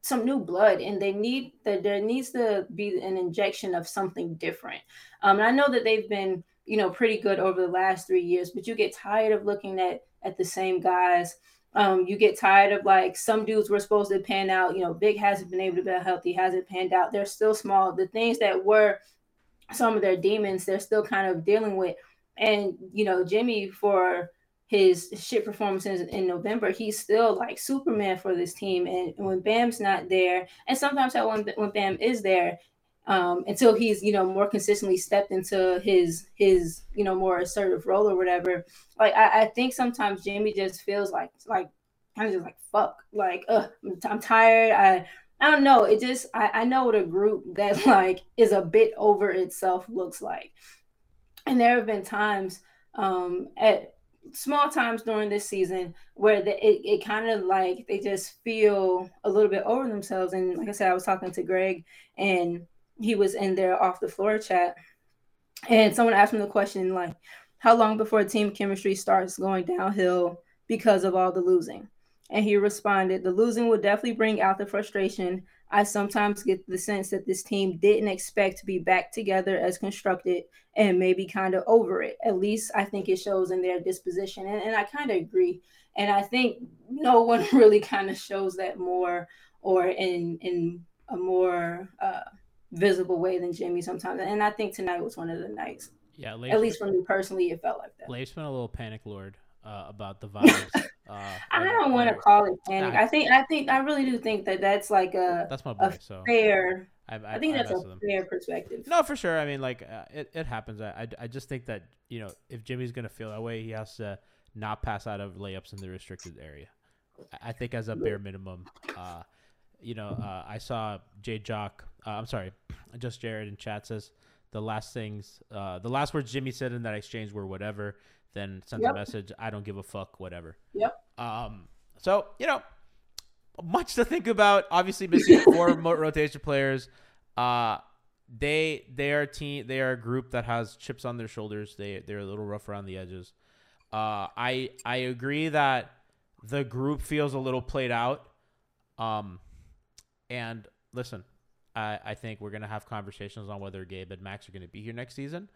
some 0.03 0.25
new 0.25 0.39
blood 0.39 0.81
and 0.81 1.01
they 1.01 1.13
need 1.13 1.53
that 1.65 1.83
there 1.83 2.01
needs 2.01 2.31
to 2.31 2.67
be 2.75 3.01
an 3.01 3.17
injection 3.17 3.75
of 3.75 3.89
something 3.89 4.35
different. 4.35 4.81
Um 5.23 5.39
and 5.39 5.47
i 5.47 5.51
know 5.51 5.71
that 5.71 5.85
they've 5.85 6.09
been 6.09 6.43
you 6.67 6.77
know 6.77 6.91
pretty 6.91 7.19
good 7.19 7.39
over 7.39 7.61
the 7.61 7.73
last 7.73 8.07
three 8.07 8.23
years 8.23 8.51
but 8.51 8.67
you 8.67 8.75
get 8.75 8.95
tired 8.95 9.33
of 9.33 9.45
looking 9.45 9.81
at 9.81 10.03
at 10.23 10.37
the 10.37 10.45
same 10.45 10.81
guys. 10.81 11.37
Um 11.75 12.07
you 12.07 12.17
get 12.17 12.39
tired 12.39 12.73
of 12.73 12.85
like 12.85 13.17
some 13.17 13.45
dudes 13.45 13.71
were 13.71 13.81
supposed 13.81 14.11
to 14.11 14.21
pan 14.21 14.51
out 14.51 14.77
you 14.77 14.83
know 14.83 14.95
big 14.95 15.17
hasn't 15.19 15.51
been 15.51 15.61
able 15.61 15.77
to 15.77 15.83
be 15.83 15.91
healthy 15.91 16.33
hasn't 16.33 16.69
panned 16.69 16.93
out. 16.93 17.13
They're 17.13 17.27
still 17.27 17.55
small. 17.55 17.93
The 17.93 18.09
things 18.09 18.39
that 18.39 18.65
were 18.65 18.99
some 19.73 19.95
of 19.97 20.03
their 20.03 20.17
demons 20.17 20.65
they're 20.65 20.81
still 20.81 21.03
kind 21.03 21.31
of 21.31 21.45
dealing 21.45 21.77
with. 21.77 21.97
And 22.37 22.75
you 22.93 23.05
know 23.05 23.25
jimmy 23.25 23.69
for 23.71 24.31
his 24.69 25.11
shit 25.17 25.47
performances 25.47 26.03
in 26.03 26.27
November, 26.27 26.71
he's 26.71 26.99
still 26.99 27.35
like 27.35 27.59
Superman 27.59 28.19
for 28.19 28.35
this 28.37 28.53
team. 28.53 28.87
And 28.87 29.15
when 29.17 29.41
Bam's 29.41 29.81
not 29.81 30.09
there, 30.09 30.47
and 30.69 30.77
sometimes 30.77 31.15
when 31.15 31.51
when 31.57 31.71
Bam 31.71 31.97
is 32.01 32.23
there, 32.23 32.59
um, 33.07 33.45
until 33.47 33.75
he's 33.75 34.03
you 34.03 34.13
know 34.13 34.27
more 34.27 34.47
consistently 34.47 34.99
stepped 34.99 35.31
into 35.31 35.81
his 35.83 36.27
his 36.35 36.83
you 36.95 37.03
know 37.03 37.15
more 37.15 37.39
assertive 37.39 37.87
role 37.87 38.09
or 38.09 38.15
whatever. 38.15 38.67
Like 38.99 39.15
I, 39.15 39.43
I 39.43 39.47
think 39.47 39.73
sometimes 39.73 40.23
Jimmy 40.23 40.53
just 40.53 40.83
feels 40.83 41.11
like 41.11 41.31
like 41.47 41.71
kind 42.15 42.29
of 42.29 42.35
just 42.35 42.45
like 42.45 42.59
fuck, 42.71 43.03
like 43.13 43.45
ugh, 43.49 43.71
I'm, 43.83 43.99
I'm 44.05 44.21
tired. 44.21 44.73
I 44.73 45.09
I 45.41 45.51
don't 45.51 45.65
know. 45.65 45.85
It 45.85 46.01
just 46.01 46.27
I, 46.35 46.51
I 46.53 46.65
know 46.65 46.85
what 46.85 46.95
a 46.95 47.03
group 47.03 47.45
that 47.57 47.87
like 47.87 48.21
is 48.37 48.53
a 48.53 48.61
bit 48.61 48.93
over 48.99 49.31
itself 49.31 49.87
looks 49.89 50.21
like. 50.21 50.53
And 51.47 51.59
there 51.59 51.77
have 51.77 51.87
been 51.87 52.05
times 52.05 52.61
um 52.95 53.49
at 53.57 53.95
small 54.35 54.69
times 54.69 55.03
during 55.03 55.29
this 55.29 55.47
season 55.47 55.95
where 56.15 56.43
the, 56.43 56.55
it, 56.65 56.81
it 56.85 57.05
kind 57.05 57.29
of 57.29 57.45
like 57.45 57.87
they 57.89 57.99
just 57.99 58.43
feel 58.45 59.09
a 59.25 59.31
little 59.31 59.51
bit 59.51 59.63
over 59.65 59.89
themselves. 59.89 60.33
And 60.33 60.57
like 60.57 60.69
I 60.69 60.73
said, 60.73 60.91
I 60.91 60.95
was 60.95 61.05
talking 61.05 61.31
to 61.33 61.43
Greg 61.43 61.85
and 62.17 62.67
he 63.01 63.15
was 63.15 63.35
in 63.35 63.55
there 63.55 63.81
off 63.83 64.01
the 64.01 64.09
floor 64.09 64.39
chat. 64.39 64.77
And 65.69 65.95
someone 65.95 66.15
asked 66.15 66.33
him 66.33 66.41
the 66.41 66.47
question 66.47 66.95
like, 66.95 67.15
how 67.59 67.77
long 67.77 67.97
before 67.97 68.23
team 68.25 68.51
chemistry 68.51 68.95
starts 68.95 69.37
going 69.37 69.65
downhill 69.65 70.43
because 70.69 71.05
of 71.05 71.15
all 71.15 71.33
the 71.33 71.41
losing? 71.41 71.89
And 72.31 72.45
he 72.45 72.57
responded, 72.57 73.23
the 73.23 73.31
losing 73.31 73.69
will 73.69 73.79
definitely 73.79 74.13
bring 74.13 74.41
out 74.41 74.59
the 74.59 74.67
frustration. 74.67 75.45
I 75.71 75.83
sometimes 75.83 76.43
get 76.43 76.67
the 76.67 76.79
sense 76.79 77.11
that 77.11 77.27
this 77.27 77.43
team 77.43 77.79
didn't 77.79 78.09
expect 78.09 78.59
to 78.59 78.67
be 78.67 78.79
back 78.79 79.13
together 79.13 79.59
as 79.59 79.79
constructed 79.79 80.45
and 80.77 80.99
maybe 80.99 81.27
kind 81.27 81.55
of 81.55 81.65
over 81.67 82.03
it. 82.03 82.17
At 82.25 82.39
least 82.39 82.71
I 82.75 82.85
think 82.85 83.09
it 83.09 83.17
shows 83.17 83.51
in 83.51 83.61
their 83.61 83.81
disposition. 83.81 84.47
And, 84.47 84.63
and 84.63 84.77
I 84.77 84.85
kind 84.85 85.11
of 85.11 85.17
agree. 85.17 85.61
And 85.97 86.11
I 86.11 86.23
think 86.23 86.63
no 86.89 87.23
one 87.33 87.47
really 87.53 87.81
kind 87.81 88.09
of 88.11 88.17
shows 88.17 88.57
that 88.57 88.79
more 88.79 89.29
or 89.61 89.87
in 89.87 90.39
in 90.41 90.85
a 91.09 91.17
more 91.17 91.89
uh, 92.01 92.21
visible 92.73 93.19
way 93.19 93.39
than 93.39 93.53
Jimmy 93.53 93.83
sometimes. 93.83 94.21
And 94.23 94.43
I 94.43 94.51
think 94.51 94.75
tonight 94.75 95.03
was 95.03 95.17
one 95.17 95.31
of 95.31 95.41
the 95.41 95.49
nights. 95.49 95.91
Yeah, 96.17 96.35
Leif, 96.35 96.53
At 96.53 96.61
least 96.61 96.79
for 96.79 96.87
me 96.87 97.03
personally, 97.07 97.51
it 97.51 97.63
felt 97.63 97.79
like 97.79 97.97
that. 97.99 98.11
Leif's 98.11 98.33
been 98.33 98.45
a 98.45 98.51
little 98.51 98.69
panic 98.69 99.03
lord 99.05 99.37
uh, 99.65 99.87
about 99.89 100.21
the 100.21 100.29
vibes. 100.29 100.67
uh, 101.09 101.33
I 101.51 101.65
don't 101.65 101.93
want 101.93 102.09
to 102.11 102.15
call 102.15 102.45
it 102.45 102.55
panic. 102.67 102.95
I 102.95 103.07
think 103.07 103.31
I 103.31 103.43
think 103.45 103.71
I 103.71 103.79
really 103.79 104.05
do 104.05 104.19
think 104.19 104.45
that 104.45 104.61
that's 104.61 104.91
like 104.91 105.15
a, 105.15 105.47
That's 105.49 105.65
my 105.65 105.75
a. 105.79 105.99
So 106.01 106.23
fair. 106.27 106.89
I, 107.09 107.17
I, 107.17 107.35
I 107.35 107.39
think 107.39 107.55
I 107.55 107.59
that's 107.59 107.71
a 107.71 107.97
fair 108.07 108.25
perspective. 108.27 108.87
No, 108.87 109.03
for 109.03 109.17
sure. 109.17 109.39
I 109.39 109.47
mean, 109.47 109.61
like 109.61 109.83
uh, 109.83 110.05
it, 110.13 110.31
it 110.35 110.47
happens. 110.47 110.81
I, 110.81 111.09
I, 111.19 111.27
just 111.27 111.49
think 111.49 111.65
that 111.67 111.85
you 112.11 112.21
know 112.21 112.31
if 112.51 112.63
Jimmy's 112.63 112.93
gonna 112.93 113.09
feel 113.09 113.31
that 113.31 113.43
way, 113.43 113.63
he 113.63 113.71
has 113.71 113.97
to 113.97 114.19
not 114.55 114.83
pass 114.83 115.07
out 115.07 115.21
of 115.21 115.37
layups 115.37 115.73
in 115.73 115.79
the 115.79 115.89
restricted 115.89 116.39
area. 116.43 116.67
I- 117.33 117.49
I 117.49 117.53
think 117.53 117.75
as 117.75 117.89
a 117.89 117.97
bare 117.97 118.19
minimum, 118.19 118.67
uh, 118.97 119.23
you 119.81 119.95
know, 119.95 120.09
uh, 120.09 120.45
I 120.47 120.59
saw 120.59 120.99
Jay 121.23 121.39
Jock. 121.39 121.85
Uh, 122.07 122.11
I'm 122.11 122.27
sorry, 122.27 122.53
just 122.99 123.21
Jared 123.21 123.49
in 123.49 123.57
chat 123.57 123.87
says 123.87 124.11
the 124.51 124.61
last 124.61 124.95
things, 124.95 125.41
uh, 125.51 125.79
the 125.79 125.89
last 125.89 126.15
words 126.15 126.33
Jimmy 126.33 126.51
said 126.51 126.73
in 126.73 126.83
that 126.83 126.95
exchange 126.95 127.33
were 127.33 127.47
whatever. 127.47 127.97
Then 128.35 128.63
sends 128.67 128.83
Yep. 128.83 128.91
a 128.93 128.95
message. 128.95 129.33
I 129.39 129.51
don't 129.51 129.65
give 129.65 129.77
a 129.79 129.83
fuck. 129.83 130.21
Whatever. 130.21 130.57
Yep. 130.75 130.95
Um. 131.19 131.69
So 131.99 132.27
you 132.39 132.47
know, 132.47 132.63
much 133.63 133.95
to 133.95 134.05
think 134.05 134.27
about. 134.27 134.65
Obviously, 134.71 135.07
missing 135.09 135.41
four 135.45 135.73
rotation 135.73 136.41
players. 136.41 136.89
Uh, 137.37 137.79
they 138.29 138.85
they 138.95 139.13
are 139.13 139.27
team. 139.27 139.67
They 139.67 139.81
are 139.81 139.93
a 139.93 140.01
group 140.01 140.33
that 140.33 140.45
has 140.45 140.77
chips 140.77 141.05
on 141.05 141.17
their 141.17 141.29
shoulders. 141.29 141.75
They 141.77 142.03
they're 142.07 142.19
a 142.19 142.25
little 142.25 142.45
rough 142.45 142.69
around 142.69 142.87
the 142.87 142.99
edges. 142.99 143.33
Uh, 143.93 144.29
I 144.37 144.71
I 144.85 144.97
agree 144.97 145.49
that 145.49 145.91
the 146.45 146.63
group 146.63 147.03
feels 147.03 147.35
a 147.35 147.39
little 147.39 147.63
played 147.63 147.91
out. 147.91 148.29
Um, 148.99 149.41
and 150.29 150.69
listen, 150.93 151.25
I 151.75 151.99
I 152.05 152.15
think 152.15 152.41
we're 152.41 152.51
gonna 152.51 152.67
have 152.69 152.85
conversations 152.87 153.49
on 153.49 153.61
whether 153.61 153.85
Gabe 153.85 154.13
and 154.13 154.21
Max 154.23 154.49
are 154.49 154.53
gonna 154.53 154.69
be 154.69 154.83
here 154.83 154.93
next 154.93 155.15
season. 155.15 155.49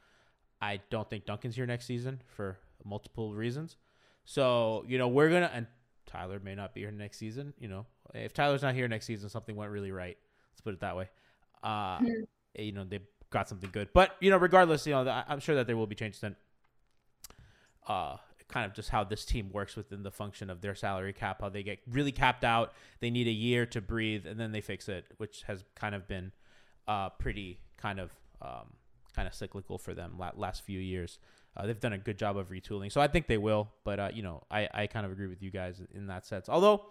I 0.63 0.81
don't 0.91 1.11
think 1.11 1.27
Duncan's 1.27 1.57
here 1.57 1.67
next 1.67 1.87
season 1.87 2.23
for 2.37 2.57
multiple 2.85 3.35
reasons. 3.35 3.77
So 4.25 4.85
you 4.87 4.97
know 4.97 5.09
we're 5.09 5.29
gonna 5.29 5.51
and 5.53 5.67
Tyler 6.07 6.41
may 6.43 6.55
not 6.55 6.75
be 6.75 6.81
here 6.81 6.91
next 6.91 7.19
season. 7.19 7.53
You 7.59 7.69
know, 7.69 7.87
if 8.15 8.33
Tyler's 8.33 8.63
not 8.63 8.75
here 8.75 8.89
next 8.89 9.07
season, 9.07 9.29
something 9.29 9.57
went 9.57 9.71
really 9.71 9.93
right. 9.93 10.17
Let's 10.53 10.61
put 10.61 10.75
it 10.75 10.81
that 10.81 10.97
way. 10.97 11.11
Uh, 11.63 12.01
you 12.59 12.73
know, 12.73 12.85
they 12.85 13.01
got 13.31 13.49
something 13.49 13.71
good. 13.73 13.89
But 13.93 14.17
you 14.21 14.31
know, 14.31 14.37
regardless, 14.37 14.87
you 14.87 14.93
know, 14.93 15.25
I'm 15.29 15.41
sure 15.41 15.57
that 15.57 15.67
there 15.67 15.77
will 15.77 15.87
be 15.87 15.97
changes. 15.97 16.21
Then, 16.21 16.37
uh, 17.89 18.17
kind 18.49 18.67
of 18.67 18.75
just 18.75 18.91
how 18.91 19.03
this 19.03 19.25
team 19.25 19.51
works 19.53 19.75
within 19.75 20.03
the 20.03 20.11
function 20.11 20.51
of 20.51 20.61
their 20.61 20.75
salary 20.75 21.13
cap, 21.13 21.41
how 21.41 21.49
they 21.49 21.63
get 21.63 21.81
really 21.91 22.13
capped 22.13 22.45
out. 22.45 22.75
They 23.01 23.11
need 23.11 23.27
a 23.27 23.33
year 23.33 23.67
to 23.67 23.81
breathe, 23.81 24.27
and 24.27 24.39
then 24.39 24.53
they 24.53 24.61
fix 24.61 24.89
it, 24.89 25.07
which 25.17 25.43
has 25.45 25.65
kind 25.75 25.95
of 25.95 26.07
been 26.07 26.33
uh, 26.87 27.09
pretty 27.11 27.61
kind 27.79 27.99
of 27.99 28.11
um, 28.41 28.75
kind 29.15 29.29
of 29.29 29.35
cyclical 29.35 29.79
for 29.79 29.95
them 29.95 30.15
la- 30.19 30.33
last 30.37 30.65
few 30.65 30.79
years. 30.79 31.19
Uh, 31.57 31.67
they've 31.67 31.81
done 31.81 31.93
a 31.93 31.99
good 31.99 32.19
job 32.19 32.37
of 32.37 32.49
retooling, 32.51 32.91
so 32.91 33.01
I 33.01 33.09
think 33.09 33.27
they 33.27 33.39
will. 33.39 33.71
But 33.85 34.01
uh, 34.01 34.11
you 34.13 34.23
know, 34.23 34.43
I, 34.51 34.69
I 34.73 34.87
kind 34.87 35.05
of 35.05 35.13
agree 35.13 35.27
with 35.27 35.43
you 35.43 35.51
guys 35.51 35.81
in 35.95 36.07
that 36.07 36.25
sense. 36.25 36.49
Although, 36.49 36.87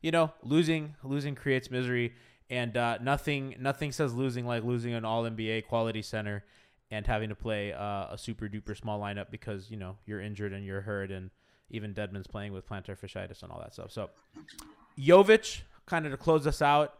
you 0.00 0.10
know, 0.10 0.32
losing 0.42 0.94
losing 1.04 1.34
creates 1.34 1.70
misery, 1.70 2.14
and 2.48 2.76
uh, 2.76 2.98
nothing 3.02 3.54
nothing 3.58 3.92
says 3.92 4.14
losing 4.14 4.46
like 4.46 4.64
losing 4.64 4.94
an 4.94 5.04
All 5.04 5.24
NBA 5.24 5.66
quality 5.66 6.02
center 6.02 6.44
and 6.90 7.06
having 7.06 7.28
to 7.28 7.34
play 7.34 7.72
uh, 7.72 8.06
a 8.10 8.16
super 8.16 8.48
duper 8.48 8.76
small 8.76 8.98
lineup 8.98 9.30
because 9.30 9.70
you 9.70 9.76
know 9.76 9.96
you're 10.06 10.20
injured 10.20 10.52
and 10.52 10.64
you're 10.64 10.80
hurt, 10.80 11.10
and 11.10 11.30
even 11.70 11.92
Deadman's 11.92 12.26
playing 12.26 12.52
with 12.52 12.66
plantar 12.68 12.98
fasciitis 12.98 13.42
and 13.42 13.52
all 13.52 13.60
that 13.60 13.74
stuff. 13.74 13.92
So, 13.92 14.08
Jovic, 14.98 15.60
kind 15.86 16.06
of 16.06 16.12
to 16.12 16.18
close 16.18 16.46
us 16.46 16.62
out. 16.62 16.94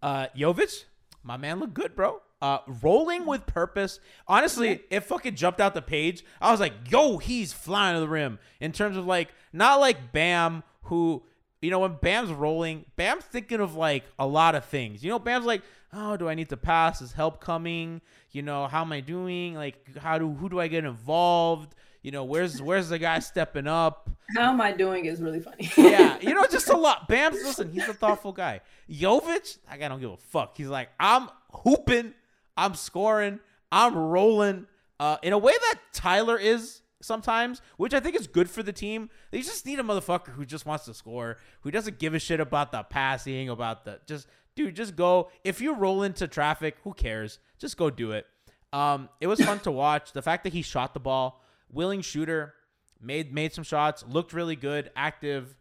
Uh, 0.00 0.26
Jovic, 0.36 0.84
my 1.24 1.36
man, 1.36 1.58
looked 1.58 1.74
good, 1.74 1.96
bro. 1.96 2.20
Uh, 2.42 2.58
rolling 2.82 3.24
with 3.24 3.46
purpose. 3.46 4.00
Honestly, 4.26 4.82
it 4.90 5.04
fucking 5.04 5.36
jumped 5.36 5.60
out 5.60 5.74
the 5.74 5.80
page. 5.80 6.24
I 6.40 6.50
was 6.50 6.58
like, 6.58 6.72
yo, 6.90 7.18
he's 7.18 7.52
flying 7.52 7.94
to 7.94 8.00
the 8.00 8.08
rim. 8.08 8.40
In 8.60 8.72
terms 8.72 8.96
of 8.96 9.06
like, 9.06 9.28
not 9.52 9.78
like 9.78 10.10
Bam, 10.10 10.64
who, 10.82 11.22
you 11.60 11.70
know, 11.70 11.78
when 11.78 11.98
Bam's 12.02 12.32
rolling, 12.32 12.84
Bam's 12.96 13.22
thinking 13.22 13.60
of 13.60 13.76
like 13.76 14.02
a 14.18 14.26
lot 14.26 14.56
of 14.56 14.64
things. 14.64 15.04
You 15.04 15.10
know, 15.10 15.20
Bam's 15.20 15.46
like, 15.46 15.62
oh, 15.92 16.16
do 16.16 16.28
I 16.28 16.34
need 16.34 16.48
to 16.48 16.56
pass? 16.56 17.00
Is 17.00 17.12
help 17.12 17.40
coming? 17.40 18.00
You 18.32 18.42
know, 18.42 18.66
how 18.66 18.80
am 18.80 18.90
I 18.90 19.00
doing? 19.00 19.54
Like, 19.54 19.96
how 19.98 20.18
do 20.18 20.32
who 20.32 20.48
do 20.48 20.58
I 20.58 20.66
get 20.66 20.84
involved? 20.84 21.76
You 22.02 22.10
know, 22.10 22.24
where's 22.24 22.60
where's 22.60 22.88
the 22.88 22.98
guy 22.98 23.20
stepping 23.20 23.68
up? 23.68 24.10
How 24.36 24.50
am 24.50 24.60
I 24.60 24.72
doing 24.72 25.04
is 25.04 25.22
really 25.22 25.38
funny. 25.38 25.70
yeah, 25.76 26.18
you 26.20 26.34
know, 26.34 26.44
just 26.50 26.68
a 26.68 26.76
lot. 26.76 27.06
Bam's 27.06 27.36
listen, 27.36 27.70
he's 27.70 27.86
a 27.88 27.94
thoughtful 27.94 28.32
guy. 28.32 28.62
Jovic, 28.90 29.58
I 29.70 29.76
don't 29.76 30.00
give 30.00 30.10
a 30.10 30.16
fuck. 30.16 30.56
He's 30.56 30.66
like, 30.66 30.88
I'm 30.98 31.28
hooping, 31.52 32.14
I'm 32.56 32.74
scoring, 32.74 33.40
I'm 33.70 33.96
rolling. 33.96 34.66
Uh, 35.00 35.16
in 35.22 35.32
a 35.32 35.38
way 35.38 35.52
that 35.52 35.80
Tyler 35.92 36.38
is 36.38 36.82
sometimes, 37.00 37.60
which 37.76 37.92
I 37.92 38.00
think 38.00 38.16
is 38.16 38.26
good 38.26 38.48
for 38.48 38.62
the 38.62 38.72
team. 38.72 39.10
They 39.30 39.42
just 39.42 39.66
need 39.66 39.78
a 39.78 39.82
motherfucker 39.82 40.30
who 40.30 40.46
just 40.46 40.64
wants 40.64 40.84
to 40.86 40.94
score, 40.94 41.38
who 41.60 41.70
doesn't 41.70 41.98
give 41.98 42.14
a 42.14 42.18
shit 42.18 42.40
about 42.40 42.72
the 42.72 42.82
passing, 42.84 43.48
about 43.48 43.84
the 43.84 44.00
just 44.06 44.28
dude, 44.54 44.76
just 44.76 44.96
go. 44.96 45.30
If 45.44 45.60
you 45.60 45.74
roll 45.74 46.02
into 46.02 46.28
traffic, 46.28 46.76
who 46.84 46.94
cares? 46.94 47.38
Just 47.58 47.76
go 47.76 47.90
do 47.90 48.12
it. 48.12 48.26
Um, 48.72 49.08
it 49.20 49.26
was 49.26 49.40
fun 49.40 49.60
to 49.60 49.70
watch. 49.72 50.12
The 50.12 50.22
fact 50.22 50.44
that 50.44 50.52
he 50.52 50.62
shot 50.62 50.94
the 50.94 51.00
ball, 51.00 51.42
willing 51.70 52.00
shooter, 52.00 52.54
made 53.00 53.32
made 53.32 53.52
some 53.52 53.64
shots, 53.64 54.04
looked 54.08 54.32
really 54.32 54.56
good, 54.56 54.90
active. 54.96 55.56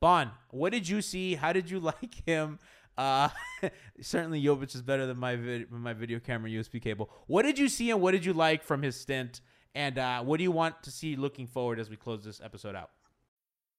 Bon, 0.00 0.30
what 0.50 0.72
did 0.72 0.88
you 0.88 1.00
see? 1.00 1.34
How 1.34 1.52
did 1.52 1.70
you 1.70 1.80
like 2.00 2.26
him? 2.26 2.58
Uh, 2.96 3.28
certainly 4.00 4.42
Jovic 4.42 4.74
is 4.74 4.82
better 4.82 5.06
than 5.06 5.18
my 5.18 5.36
vid- 5.36 5.70
my 5.70 5.92
video 5.92 6.20
camera 6.20 6.50
USB 6.50 6.80
cable. 6.80 7.10
What 7.26 7.42
did 7.42 7.58
you 7.58 7.68
see 7.68 7.90
and 7.90 8.00
what 8.00 8.12
did 8.12 8.24
you 8.24 8.32
like 8.32 8.62
from 8.62 8.82
his 8.82 8.98
stint? 8.98 9.40
And 9.74 9.98
uh, 9.98 10.22
what 10.22 10.38
do 10.38 10.44
you 10.44 10.52
want 10.52 10.82
to 10.84 10.90
see 10.90 11.16
looking 11.16 11.46
forward 11.46 11.80
as 11.80 11.90
we 11.90 11.96
close 11.96 12.24
this 12.24 12.40
episode 12.42 12.76
out? 12.76 12.90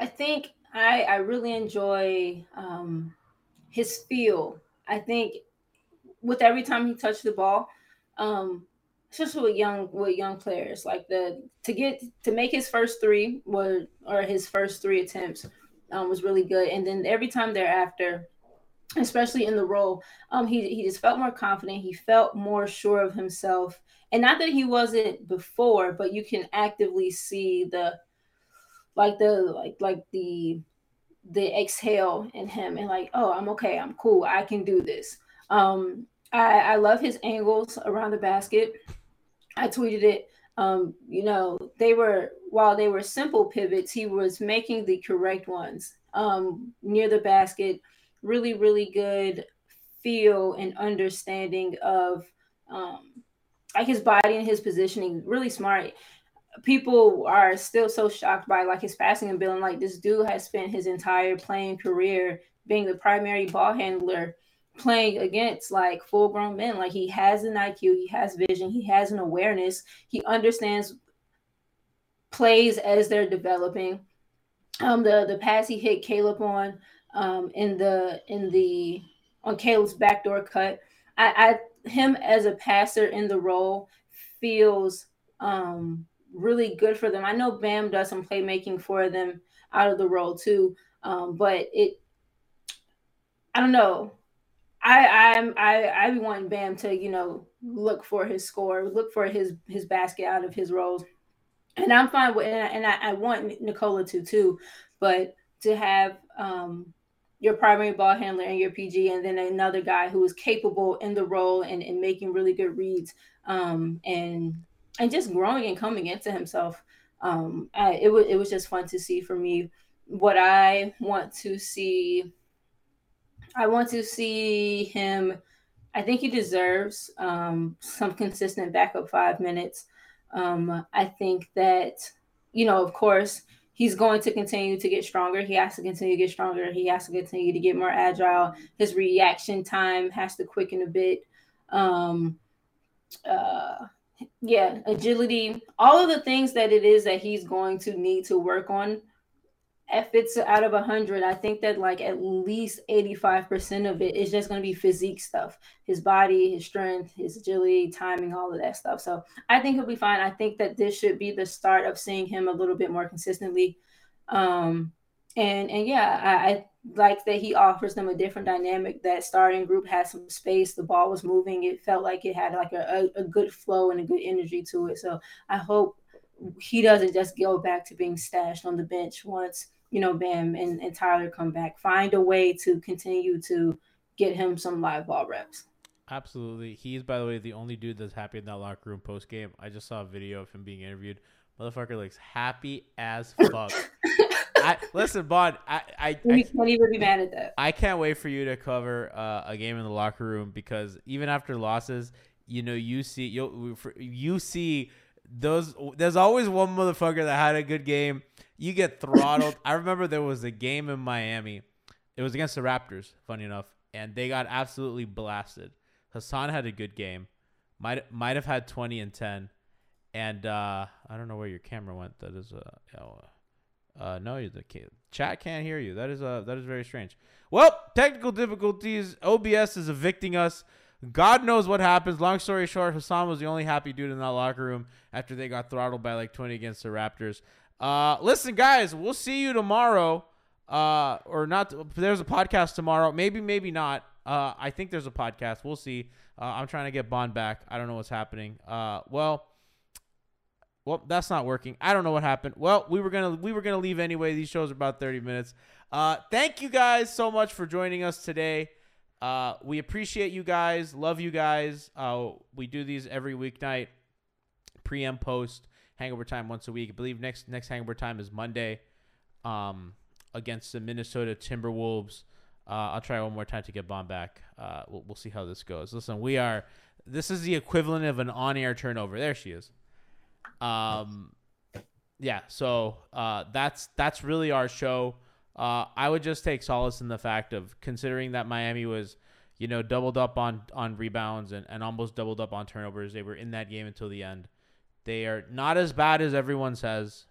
I 0.00 0.06
think 0.06 0.52
I 0.72 1.02
I 1.02 1.16
really 1.16 1.54
enjoy 1.54 2.44
um, 2.56 3.14
his 3.70 4.04
feel. 4.08 4.58
I 4.86 4.98
think 4.98 5.34
with 6.22 6.42
every 6.42 6.62
time 6.62 6.86
he 6.86 6.94
touched 6.94 7.22
the 7.22 7.32
ball, 7.32 7.68
um, 8.16 8.66
especially 9.10 9.50
with 9.50 9.56
young 9.56 9.88
with 9.92 10.16
young 10.16 10.36
players, 10.36 10.84
like 10.84 11.08
the 11.08 11.42
to 11.64 11.72
get 11.72 12.02
to 12.22 12.32
make 12.32 12.50
his 12.50 12.68
first 12.68 13.00
three 13.00 13.42
was 13.44 13.86
or 14.06 14.22
his 14.22 14.48
first 14.48 14.82
three 14.82 15.00
attempts 15.00 15.46
um, 15.92 16.08
was 16.08 16.22
really 16.22 16.44
good, 16.44 16.68
and 16.68 16.86
then 16.86 17.04
every 17.06 17.28
time 17.28 17.52
thereafter, 17.52 18.28
especially 18.96 19.46
in 19.46 19.56
the 19.56 19.64
role, 19.64 20.02
um, 20.30 20.46
he 20.46 20.74
he 20.74 20.84
just 20.84 21.00
felt 21.00 21.18
more 21.18 21.32
confident. 21.32 21.82
He 21.82 21.92
felt 21.92 22.34
more 22.34 22.66
sure 22.66 23.00
of 23.00 23.14
himself, 23.14 23.80
and 24.12 24.22
not 24.22 24.38
that 24.38 24.50
he 24.50 24.64
wasn't 24.64 25.26
before, 25.28 25.92
but 25.92 26.12
you 26.12 26.24
can 26.24 26.48
actively 26.52 27.10
see 27.10 27.64
the 27.64 27.98
like 28.98 29.16
the 29.18 29.30
like 29.30 29.76
like 29.80 30.04
the 30.10 30.60
the 31.30 31.60
exhale 31.60 32.28
in 32.34 32.48
him 32.48 32.76
and 32.76 32.88
like 32.88 33.10
oh 33.14 33.32
i'm 33.32 33.48
okay 33.48 33.78
i'm 33.78 33.94
cool 33.94 34.24
i 34.24 34.42
can 34.42 34.64
do 34.64 34.82
this. 34.82 35.18
Um 35.50 36.06
i 36.32 36.58
i 36.72 36.76
love 36.76 37.00
his 37.00 37.18
angles 37.22 37.78
around 37.86 38.10
the 38.10 38.18
basket. 38.18 38.74
I 39.56 39.68
tweeted 39.68 40.02
it. 40.02 40.30
Um 40.58 40.94
you 41.08 41.22
know 41.22 41.58
they 41.78 41.94
were 41.94 42.32
while 42.50 42.76
they 42.76 42.88
were 42.88 43.02
simple 43.02 43.44
pivots 43.44 43.92
he 43.92 44.06
was 44.06 44.40
making 44.40 44.84
the 44.84 44.98
correct 44.98 45.46
ones. 45.46 45.94
Um 46.12 46.72
near 46.82 47.08
the 47.08 47.18
basket 47.18 47.80
really 48.22 48.54
really 48.54 48.90
good 48.92 49.44
feel 50.02 50.54
and 50.54 50.76
understanding 50.76 51.76
of 51.82 52.26
um 52.68 53.22
like 53.76 53.86
his 53.86 54.00
body 54.00 54.36
and 54.36 54.46
his 54.46 54.60
positioning 54.60 55.22
really 55.24 55.50
smart 55.50 55.92
people 56.62 57.26
are 57.26 57.56
still 57.56 57.88
so 57.88 58.08
shocked 58.08 58.48
by 58.48 58.62
like 58.64 58.80
his 58.80 58.96
passing 58.96 59.30
ability. 59.30 59.60
Like 59.60 59.80
this 59.80 59.98
dude 59.98 60.28
has 60.28 60.44
spent 60.44 60.70
his 60.70 60.86
entire 60.86 61.36
playing 61.36 61.78
career 61.78 62.40
being 62.66 62.86
the 62.86 62.94
primary 62.94 63.46
ball 63.46 63.72
handler, 63.72 64.36
playing 64.78 65.18
against 65.18 65.70
like 65.70 66.04
full 66.04 66.28
grown 66.28 66.56
men. 66.56 66.76
Like 66.76 66.92
he 66.92 67.08
has 67.08 67.44
an 67.44 67.54
IQ, 67.54 67.80
he 67.80 68.06
has 68.08 68.36
vision, 68.36 68.70
he 68.70 68.86
has 68.86 69.10
an 69.10 69.18
awareness, 69.18 69.82
he 70.08 70.22
understands 70.24 70.94
plays 72.30 72.78
as 72.78 73.08
they're 73.08 73.28
developing. 73.28 74.00
Um, 74.80 75.02
the 75.02 75.24
the 75.26 75.38
pass 75.38 75.66
he 75.66 75.78
hit 75.78 76.02
Caleb 76.02 76.40
on 76.40 76.78
um 77.14 77.50
in 77.54 77.78
the 77.78 78.20
in 78.28 78.50
the 78.50 79.02
on 79.44 79.56
Caleb's 79.56 79.94
backdoor 79.94 80.44
cut. 80.44 80.80
I, 81.16 81.58
I 81.84 81.88
him 81.88 82.16
as 82.16 82.44
a 82.44 82.52
passer 82.52 83.06
in 83.06 83.28
the 83.28 83.40
role 83.40 83.88
feels 84.40 85.06
um 85.40 86.06
really 86.34 86.76
good 86.76 86.98
for 86.98 87.10
them. 87.10 87.24
I 87.24 87.32
know 87.32 87.52
Bam 87.52 87.90
does 87.90 88.08
some 88.08 88.24
playmaking 88.24 88.80
for 88.80 89.08
them 89.08 89.40
out 89.72 89.90
of 89.90 89.98
the 89.98 90.08
role 90.08 90.36
too, 90.36 90.74
um, 91.02 91.36
but 91.36 91.68
it, 91.72 92.00
I 93.54 93.60
don't 93.60 93.72
know. 93.72 94.12
I 94.82 95.34
I'm 95.36 95.54
I 95.56 95.88
I 95.88 96.10
be 96.10 96.18
wanting 96.20 96.48
Bam 96.48 96.76
to 96.76 96.96
you 96.96 97.10
know 97.10 97.46
look 97.62 98.04
for 98.04 98.24
his 98.24 98.44
score, 98.44 98.88
look 98.88 99.12
for 99.12 99.26
his 99.26 99.54
his 99.68 99.86
basket 99.86 100.26
out 100.26 100.44
of 100.44 100.54
his 100.54 100.70
roles, 100.70 101.04
and 101.76 101.92
I'm 101.92 102.08
fine 102.08 102.34
with 102.34 102.46
and 102.46 102.62
I, 102.62 102.66
and 102.66 102.86
I, 102.86 103.10
I 103.10 103.12
want 103.14 103.60
Nikola 103.60 104.04
to 104.06 104.24
too, 104.24 104.58
but 105.00 105.34
to 105.62 105.76
have 105.76 106.18
um 106.38 106.92
your 107.40 107.54
primary 107.54 107.92
ball 107.92 108.16
handler 108.16 108.44
and 108.44 108.58
your 108.58 108.70
PG, 108.70 109.10
and 109.10 109.24
then 109.24 109.38
another 109.38 109.80
guy 109.80 110.08
who 110.08 110.24
is 110.24 110.32
capable 110.32 110.96
in 110.96 111.14
the 111.14 111.24
role 111.24 111.62
and, 111.62 111.82
and 111.82 112.00
making 112.00 112.32
really 112.32 112.52
good 112.52 112.76
reads 112.76 113.14
um, 113.46 114.00
and 114.04 114.54
and 114.98 115.10
just 115.10 115.32
growing 115.32 115.64
and 115.66 115.76
coming 115.76 116.06
into 116.06 116.30
himself. 116.32 116.82
Um, 117.20 117.68
I, 117.74 117.94
it 117.94 118.12
was 118.12 118.26
it 118.26 118.36
was 118.36 118.50
just 118.50 118.68
fun 118.68 118.86
to 118.88 118.98
see 118.98 119.20
for 119.20 119.36
me 119.36 119.70
what 120.08 120.38
I 120.38 120.94
want 121.00 121.32
to 121.34 121.58
see, 121.58 122.32
I 123.54 123.66
want 123.66 123.88
to 123.90 124.02
see 124.02 124.84
him. 124.84 125.38
I 125.94 126.02
think 126.02 126.20
he 126.20 126.28
deserves 126.28 127.10
um, 127.18 127.76
some 127.80 128.14
consistent 128.14 128.72
backup 128.72 129.10
five 129.10 129.40
minutes. 129.40 129.86
Um, 130.32 130.86
I 130.92 131.06
think 131.06 131.50
that, 131.54 131.98
you 132.52 132.66
know, 132.66 132.82
of 132.82 132.92
course, 132.92 133.42
he's 133.72 133.94
going 133.94 134.20
to 134.22 134.32
continue 134.32 134.78
to 134.78 134.88
get 134.88 135.04
stronger. 135.04 135.40
He 135.40 135.54
has 135.54 135.76
to 135.76 135.82
continue 135.82 136.14
to 136.14 136.22
get 136.22 136.30
stronger. 136.30 136.72
He 136.72 136.86
has 136.86 137.06
to 137.06 137.12
continue 137.12 137.52
to 137.52 137.58
get 137.58 137.76
more 137.76 137.90
agile. 137.90 138.54
His 138.78 138.94
reaction 138.94 139.64
time 139.64 140.10
has 140.10 140.36
to 140.36 140.44
quicken 140.44 140.82
a 140.82 140.86
bit. 140.86 141.22
Um, 141.70 142.38
uh, 143.28 143.86
yeah, 144.40 144.78
agility, 144.86 145.62
all 145.78 145.98
of 145.98 146.08
the 146.08 146.20
things 146.20 146.52
that 146.54 146.72
it 146.72 146.84
is 146.84 147.04
that 147.04 147.20
he's 147.20 147.44
going 147.44 147.78
to 147.80 147.96
need 147.96 148.24
to 148.26 148.38
work 148.38 148.70
on. 148.70 149.02
If 149.90 150.08
it's 150.12 150.36
out 150.36 150.64
of 150.64 150.72
100, 150.72 151.22
I 151.22 151.32
think 151.32 151.62
that 151.62 151.78
like 151.78 152.02
at 152.02 152.22
least 152.22 152.80
85% 152.90 153.90
of 153.90 154.02
it 154.02 154.16
is 154.16 154.30
just 154.30 154.48
going 154.48 154.60
to 154.60 154.66
be 154.66 154.74
physique 154.74 155.20
stuff 155.20 155.58
his 155.84 156.00
body, 156.02 156.52
his 156.52 156.66
strength, 156.66 157.12
his 157.16 157.38
agility, 157.38 157.90
timing, 157.90 158.34
all 158.34 158.52
of 158.52 158.60
that 158.60 158.76
stuff. 158.76 159.00
So 159.00 159.22
I 159.48 159.60
think 159.60 159.76
he'll 159.76 159.86
be 159.86 159.96
fine. 159.96 160.20
I 160.20 160.30
think 160.30 160.58
that 160.58 160.76
this 160.76 160.98
should 160.98 161.18
be 161.18 161.30
the 161.30 161.46
start 161.46 161.86
of 161.86 161.98
seeing 161.98 162.26
him 162.26 162.48
a 162.48 162.52
little 162.52 162.76
bit 162.76 162.90
more 162.90 163.08
consistently. 163.08 163.78
Um, 164.28 164.92
and 165.38 165.70
and 165.70 165.86
yeah, 165.86 166.20
I, 166.22 166.50
I 166.50 166.64
like 166.96 167.24
that 167.24 167.36
he 167.36 167.54
offers 167.54 167.94
them 167.94 168.08
a 168.08 168.14
different 168.14 168.46
dynamic. 168.46 169.02
That 169.02 169.22
starting 169.22 169.66
group 169.66 169.86
had 169.86 170.06
some 170.06 170.28
space. 170.28 170.74
The 170.74 170.82
ball 170.82 171.10
was 171.10 171.22
moving. 171.22 171.64
It 171.64 171.84
felt 171.84 172.02
like 172.02 172.24
it 172.24 172.34
had 172.34 172.54
like 172.54 172.72
a, 172.72 173.08
a, 173.16 173.20
a 173.20 173.24
good 173.24 173.52
flow 173.52 173.90
and 173.90 174.00
a 174.00 174.04
good 174.04 174.20
energy 174.22 174.62
to 174.70 174.88
it. 174.88 174.98
So 174.98 175.20
I 175.48 175.58
hope 175.58 175.96
he 176.60 176.82
doesn't 176.82 177.14
just 177.14 177.38
go 177.38 177.58
back 177.58 177.84
to 177.86 177.94
being 177.94 178.16
stashed 178.16 178.66
on 178.66 178.76
the 178.76 178.82
bench 178.82 179.24
once 179.24 179.66
you 179.90 180.00
know 180.00 180.14
Bam 180.14 180.54
and, 180.54 180.80
and 180.80 180.94
Tyler 180.94 181.30
come 181.30 181.52
back. 181.52 181.78
Find 181.78 182.14
a 182.14 182.20
way 182.20 182.52
to 182.64 182.80
continue 182.80 183.40
to 183.42 183.78
get 184.16 184.34
him 184.34 184.58
some 184.58 184.80
live 184.80 185.06
ball 185.06 185.28
reps. 185.28 185.64
Absolutely. 186.10 186.74
He's 186.74 187.04
by 187.04 187.18
the 187.18 187.26
way 187.26 187.38
the 187.38 187.52
only 187.52 187.76
dude 187.76 187.98
that's 187.98 188.14
happy 188.14 188.38
in 188.38 188.46
that 188.46 188.56
locker 188.56 188.90
room 188.90 189.00
post 189.00 189.28
game. 189.28 189.52
I 189.60 189.68
just 189.68 189.86
saw 189.86 190.00
a 190.00 190.06
video 190.06 190.40
of 190.40 190.50
him 190.50 190.64
being 190.64 190.80
interviewed. 190.80 191.20
Motherfucker 191.60 191.96
looks 191.96 192.16
happy 192.16 192.86
as 192.96 193.34
fuck. 193.52 193.72
I 194.56 194.76
listen, 194.92 195.26
Bond. 195.26 195.56
I 195.66 195.82
I, 195.98 196.08
I 196.08 196.14
can't 196.14 196.68
even 196.68 196.90
be 196.90 196.98
mad 196.98 197.20
at 197.20 197.30
that. 197.32 197.54
I 197.58 197.72
can't 197.72 197.98
wait 197.98 198.18
for 198.18 198.28
you 198.28 198.44
to 198.46 198.56
cover 198.56 199.10
uh, 199.14 199.44
a 199.46 199.56
game 199.56 199.76
in 199.76 199.82
the 199.82 199.90
locker 199.90 200.24
room 200.24 200.50
because 200.54 200.98
even 201.06 201.28
after 201.28 201.56
losses, 201.56 202.12
you 202.46 202.62
know, 202.62 202.74
you 202.74 203.02
see 203.02 203.26
you 203.26 203.76
you 203.96 204.38
see 204.38 204.90
those. 205.30 205.74
There's 205.96 206.16
always 206.16 206.48
one 206.48 206.76
motherfucker 206.76 207.24
that 207.24 207.36
had 207.36 207.56
a 207.56 207.62
good 207.62 207.84
game. 207.84 208.22
You 208.56 208.72
get 208.72 209.00
throttled. 209.00 209.56
I 209.64 209.74
remember 209.74 210.06
there 210.06 210.22
was 210.22 210.44
a 210.44 210.50
game 210.50 210.88
in 210.88 210.98
Miami. 211.00 211.62
It 212.16 212.22
was 212.22 212.34
against 212.34 212.56
the 212.56 212.62
Raptors, 212.62 213.12
funny 213.26 213.44
enough, 213.44 213.66
and 213.94 214.14
they 214.14 214.28
got 214.28 214.46
absolutely 214.48 215.04
blasted. 215.04 215.70
Hassan 216.12 216.50
had 216.50 216.66
a 216.66 216.72
good 216.72 216.96
game. 216.96 217.28
Might 217.78 218.10
might 218.12 218.36
have 218.36 218.46
had 218.46 218.66
20 218.66 218.98
and 219.00 219.12
10. 219.12 219.50
And 220.18 220.46
uh, 220.46 220.86
I 221.08 221.16
don't 221.16 221.28
know 221.28 221.36
where 221.36 221.46
your 221.46 221.60
camera 221.60 221.94
went. 221.94 222.18
That 222.18 222.34
is 222.34 222.52
uh, 222.52 223.00
uh, 223.00 224.02
uh 224.02 224.18
no, 224.18 224.48
the 224.48 224.64
chat 225.12 225.38
can't 225.38 225.64
hear 225.64 225.78
you. 225.78 225.94
That 225.94 226.10
is 226.10 226.20
uh 226.20 226.42
that 226.44 226.58
is 226.58 226.64
very 226.64 226.84
strange. 226.84 227.16
Well, 227.52 227.78
technical 227.94 228.32
difficulties. 228.32 229.16
OBS 229.22 229.76
is 229.76 229.88
evicting 229.88 230.34
us. 230.34 230.64
God 231.12 231.44
knows 231.44 231.68
what 231.68 231.78
happens. 231.78 232.20
Long 232.20 232.40
story 232.40 232.66
short, 232.66 232.94
Hassan 232.94 233.28
was 233.28 233.38
the 233.38 233.46
only 233.46 233.62
happy 233.62 233.92
dude 233.92 234.10
in 234.10 234.18
that 234.18 234.26
locker 234.26 234.64
room 234.64 234.88
after 235.12 235.36
they 235.36 235.48
got 235.48 235.70
throttled 235.70 236.02
by 236.02 236.14
like 236.14 236.32
20 236.32 236.52
against 236.52 236.82
the 236.82 236.88
Raptors. 236.88 237.40
Uh, 237.78 238.16
listen, 238.20 238.56
guys, 238.56 238.96
we'll 238.96 239.14
see 239.14 239.40
you 239.40 239.52
tomorrow. 239.52 240.24
Uh, 240.68 241.18
or 241.26 241.46
not. 241.46 241.72
There's 241.94 242.20
a 242.20 242.24
podcast 242.24 242.74
tomorrow. 242.74 243.12
Maybe, 243.12 243.40
maybe 243.40 243.70
not. 243.70 244.04
Uh, 244.26 244.54
I 244.58 244.70
think 244.70 244.90
there's 244.90 245.06
a 245.06 245.12
podcast. 245.12 245.58
We'll 245.62 245.76
see. 245.76 246.10
Uh, 246.36 246.46
I'm 246.46 246.66
trying 246.66 246.86
to 246.86 246.90
get 246.90 247.08
Bond 247.08 247.32
back. 247.32 247.62
I 247.68 247.78
don't 247.78 247.86
know 247.86 247.94
what's 247.94 248.08
happening. 248.08 248.58
Uh, 248.66 249.02
well, 249.08 249.46
well, 250.88 251.04
that's 251.06 251.28
not 251.28 251.44
working. 251.44 251.76
I 251.82 251.92
don't 251.92 252.02
know 252.02 252.12
what 252.12 252.22
happened. 252.22 252.54
Well, 252.56 252.86
we 252.88 253.02
were 253.02 253.10
gonna 253.10 253.32
we 253.32 253.52
were 253.52 253.60
gonna 253.60 253.76
leave 253.76 253.98
anyway. 253.98 254.34
These 254.34 254.48
shows 254.48 254.70
are 254.70 254.72
about 254.72 254.98
30 254.98 255.20
minutes. 255.20 255.52
Uh, 255.92 256.16
thank 256.30 256.62
you 256.62 256.70
guys 256.70 257.14
so 257.14 257.30
much 257.30 257.52
for 257.52 257.66
joining 257.66 258.02
us 258.02 258.24
today. 258.24 258.70
Uh, 259.20 259.54
we 259.62 259.80
appreciate 259.80 260.32
you 260.32 260.42
guys. 260.42 260.94
Love 260.94 261.20
you 261.20 261.30
guys. 261.30 261.90
Uh, 261.94 262.30
we 262.56 262.66
do 262.66 262.84
these 262.84 263.06
every 263.06 263.34
weeknight, 263.34 263.88
pre 264.82 265.04
and 265.04 265.20
post 265.20 265.68
hangover 265.96 266.24
time 266.24 266.48
once 266.48 266.68
a 266.68 266.72
week. 266.72 266.88
I 266.88 266.92
believe 266.92 267.20
next 267.20 267.48
next 267.48 267.68
hangover 267.68 267.94
time 267.94 268.18
is 268.18 268.32
Monday, 268.32 268.80
um, 269.44 269.92
against 270.32 270.72
the 270.72 270.80
Minnesota 270.80 271.34
Timberwolves. 271.34 272.22
Uh, 272.66 272.92
I'll 272.92 273.02
try 273.02 273.20
one 273.20 273.34
more 273.34 273.44
time 273.44 273.62
to 273.64 273.72
get 273.72 273.86
Bond 273.86 274.08
back. 274.08 274.40
Uh, 274.58 274.84
we'll, 274.88 275.04
we'll 275.06 275.16
see 275.16 275.28
how 275.28 275.44
this 275.44 275.62
goes. 275.62 275.92
Listen, 275.92 276.18
we 276.18 276.38
are. 276.38 276.64
This 277.06 277.30
is 277.30 277.42
the 277.42 277.54
equivalent 277.54 278.06
of 278.06 278.18
an 278.18 278.30
on-air 278.30 278.74
turnover. 278.74 279.18
There 279.18 279.34
she 279.34 279.50
is. 279.50 279.70
Um, 280.60 281.32
yeah. 282.18 282.40
So 282.48 282.98
uh, 283.12 283.44
that's 283.52 283.88
that's 283.96 284.24
really 284.24 284.50
our 284.50 284.68
show. 284.68 285.16
Uh, 285.56 285.86
I 285.96 286.08
would 286.08 286.22
just 286.22 286.44
take 286.44 286.62
solace 286.62 287.00
in 287.00 287.08
the 287.08 287.18
fact 287.18 287.52
of 287.52 287.80
considering 287.80 288.32
that 288.32 288.46
Miami 288.46 288.86
was, 288.86 289.16
you 289.58 289.66
know, 289.66 289.82
doubled 289.82 290.16
up 290.16 290.38
on 290.38 290.62
on 290.72 290.96
rebounds 290.96 291.52
and, 291.52 291.66
and 291.68 291.82
almost 291.82 292.14
doubled 292.14 292.40
up 292.40 292.52
on 292.52 292.66
turnovers. 292.66 293.12
They 293.12 293.22
were 293.22 293.34
in 293.34 293.50
that 293.52 293.70
game 293.70 293.86
until 293.86 294.08
the 294.08 294.22
end. 294.22 294.48
They 295.04 295.26
are 295.26 295.44
not 295.50 295.76
as 295.76 295.92
bad 295.92 296.20
as 296.20 296.34
everyone 296.34 296.76
says. 296.76 297.26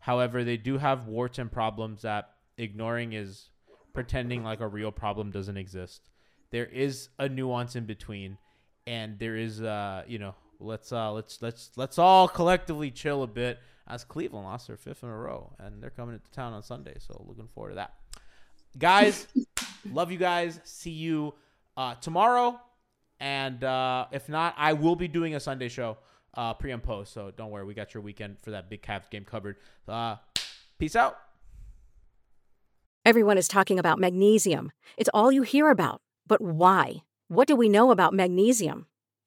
However, 0.00 0.44
they 0.44 0.56
do 0.56 0.78
have 0.78 1.06
warts 1.06 1.38
and 1.38 1.52
problems 1.52 2.02
that 2.02 2.30
ignoring 2.56 3.12
is 3.12 3.50
pretending 3.92 4.42
like 4.42 4.60
a 4.60 4.68
real 4.68 4.90
problem 4.90 5.30
doesn't 5.30 5.56
exist. 5.56 6.08
There 6.50 6.66
is 6.66 7.08
a 7.18 7.28
nuance 7.28 7.76
in 7.76 7.84
between, 7.84 8.38
and 8.86 9.18
there 9.18 9.36
is, 9.36 9.62
uh, 9.62 10.02
you 10.06 10.18
know, 10.18 10.34
let's 10.60 10.92
uh, 10.92 11.12
let's 11.12 11.42
let's 11.42 11.70
let's 11.76 11.98
all 11.98 12.28
collectively 12.28 12.90
chill 12.90 13.22
a 13.22 13.26
bit 13.26 13.58
as 13.86 14.04
Cleveland 14.04 14.46
lost 14.46 14.68
their 14.68 14.76
fifth 14.76 15.02
in 15.02 15.08
a 15.08 15.16
row, 15.16 15.52
and 15.58 15.82
they're 15.82 15.90
coming 15.90 16.14
into 16.14 16.30
town 16.30 16.52
on 16.52 16.62
Sunday. 16.62 16.94
So 16.98 17.24
looking 17.26 17.48
forward 17.48 17.70
to 17.70 17.74
that, 17.76 17.94
guys. 18.78 19.26
love 19.92 20.12
you 20.12 20.18
guys. 20.18 20.60
See 20.64 20.90
you 20.90 21.34
uh, 21.76 21.94
tomorrow, 21.96 22.60
and 23.18 23.62
uh, 23.64 24.06
if 24.12 24.28
not, 24.28 24.54
I 24.56 24.74
will 24.74 24.96
be 24.96 25.08
doing 25.08 25.34
a 25.34 25.40
Sunday 25.40 25.68
show 25.68 25.98
uh, 26.34 26.54
pre 26.54 26.72
and 26.72 26.82
post. 26.82 27.12
So 27.12 27.32
don't 27.36 27.50
worry, 27.50 27.64
we 27.64 27.74
got 27.74 27.94
your 27.94 28.02
weekend 28.02 28.38
for 28.40 28.50
that 28.52 28.70
big 28.70 28.82
Cavs 28.82 29.10
game 29.10 29.24
covered. 29.24 29.56
Uh, 29.88 30.16
peace 30.78 30.96
out. 30.96 31.18
Everyone 33.04 33.38
is 33.38 33.48
talking 33.48 33.78
about 33.78 33.98
magnesium. 33.98 34.72
It's 34.98 35.10
all 35.14 35.32
you 35.32 35.42
hear 35.42 35.70
about. 35.70 36.02
But 36.26 36.40
why? 36.40 37.02
What 37.28 37.48
do 37.48 37.56
we 37.56 37.68
know 37.68 37.90
about 37.90 38.12
magnesium? 38.12 38.86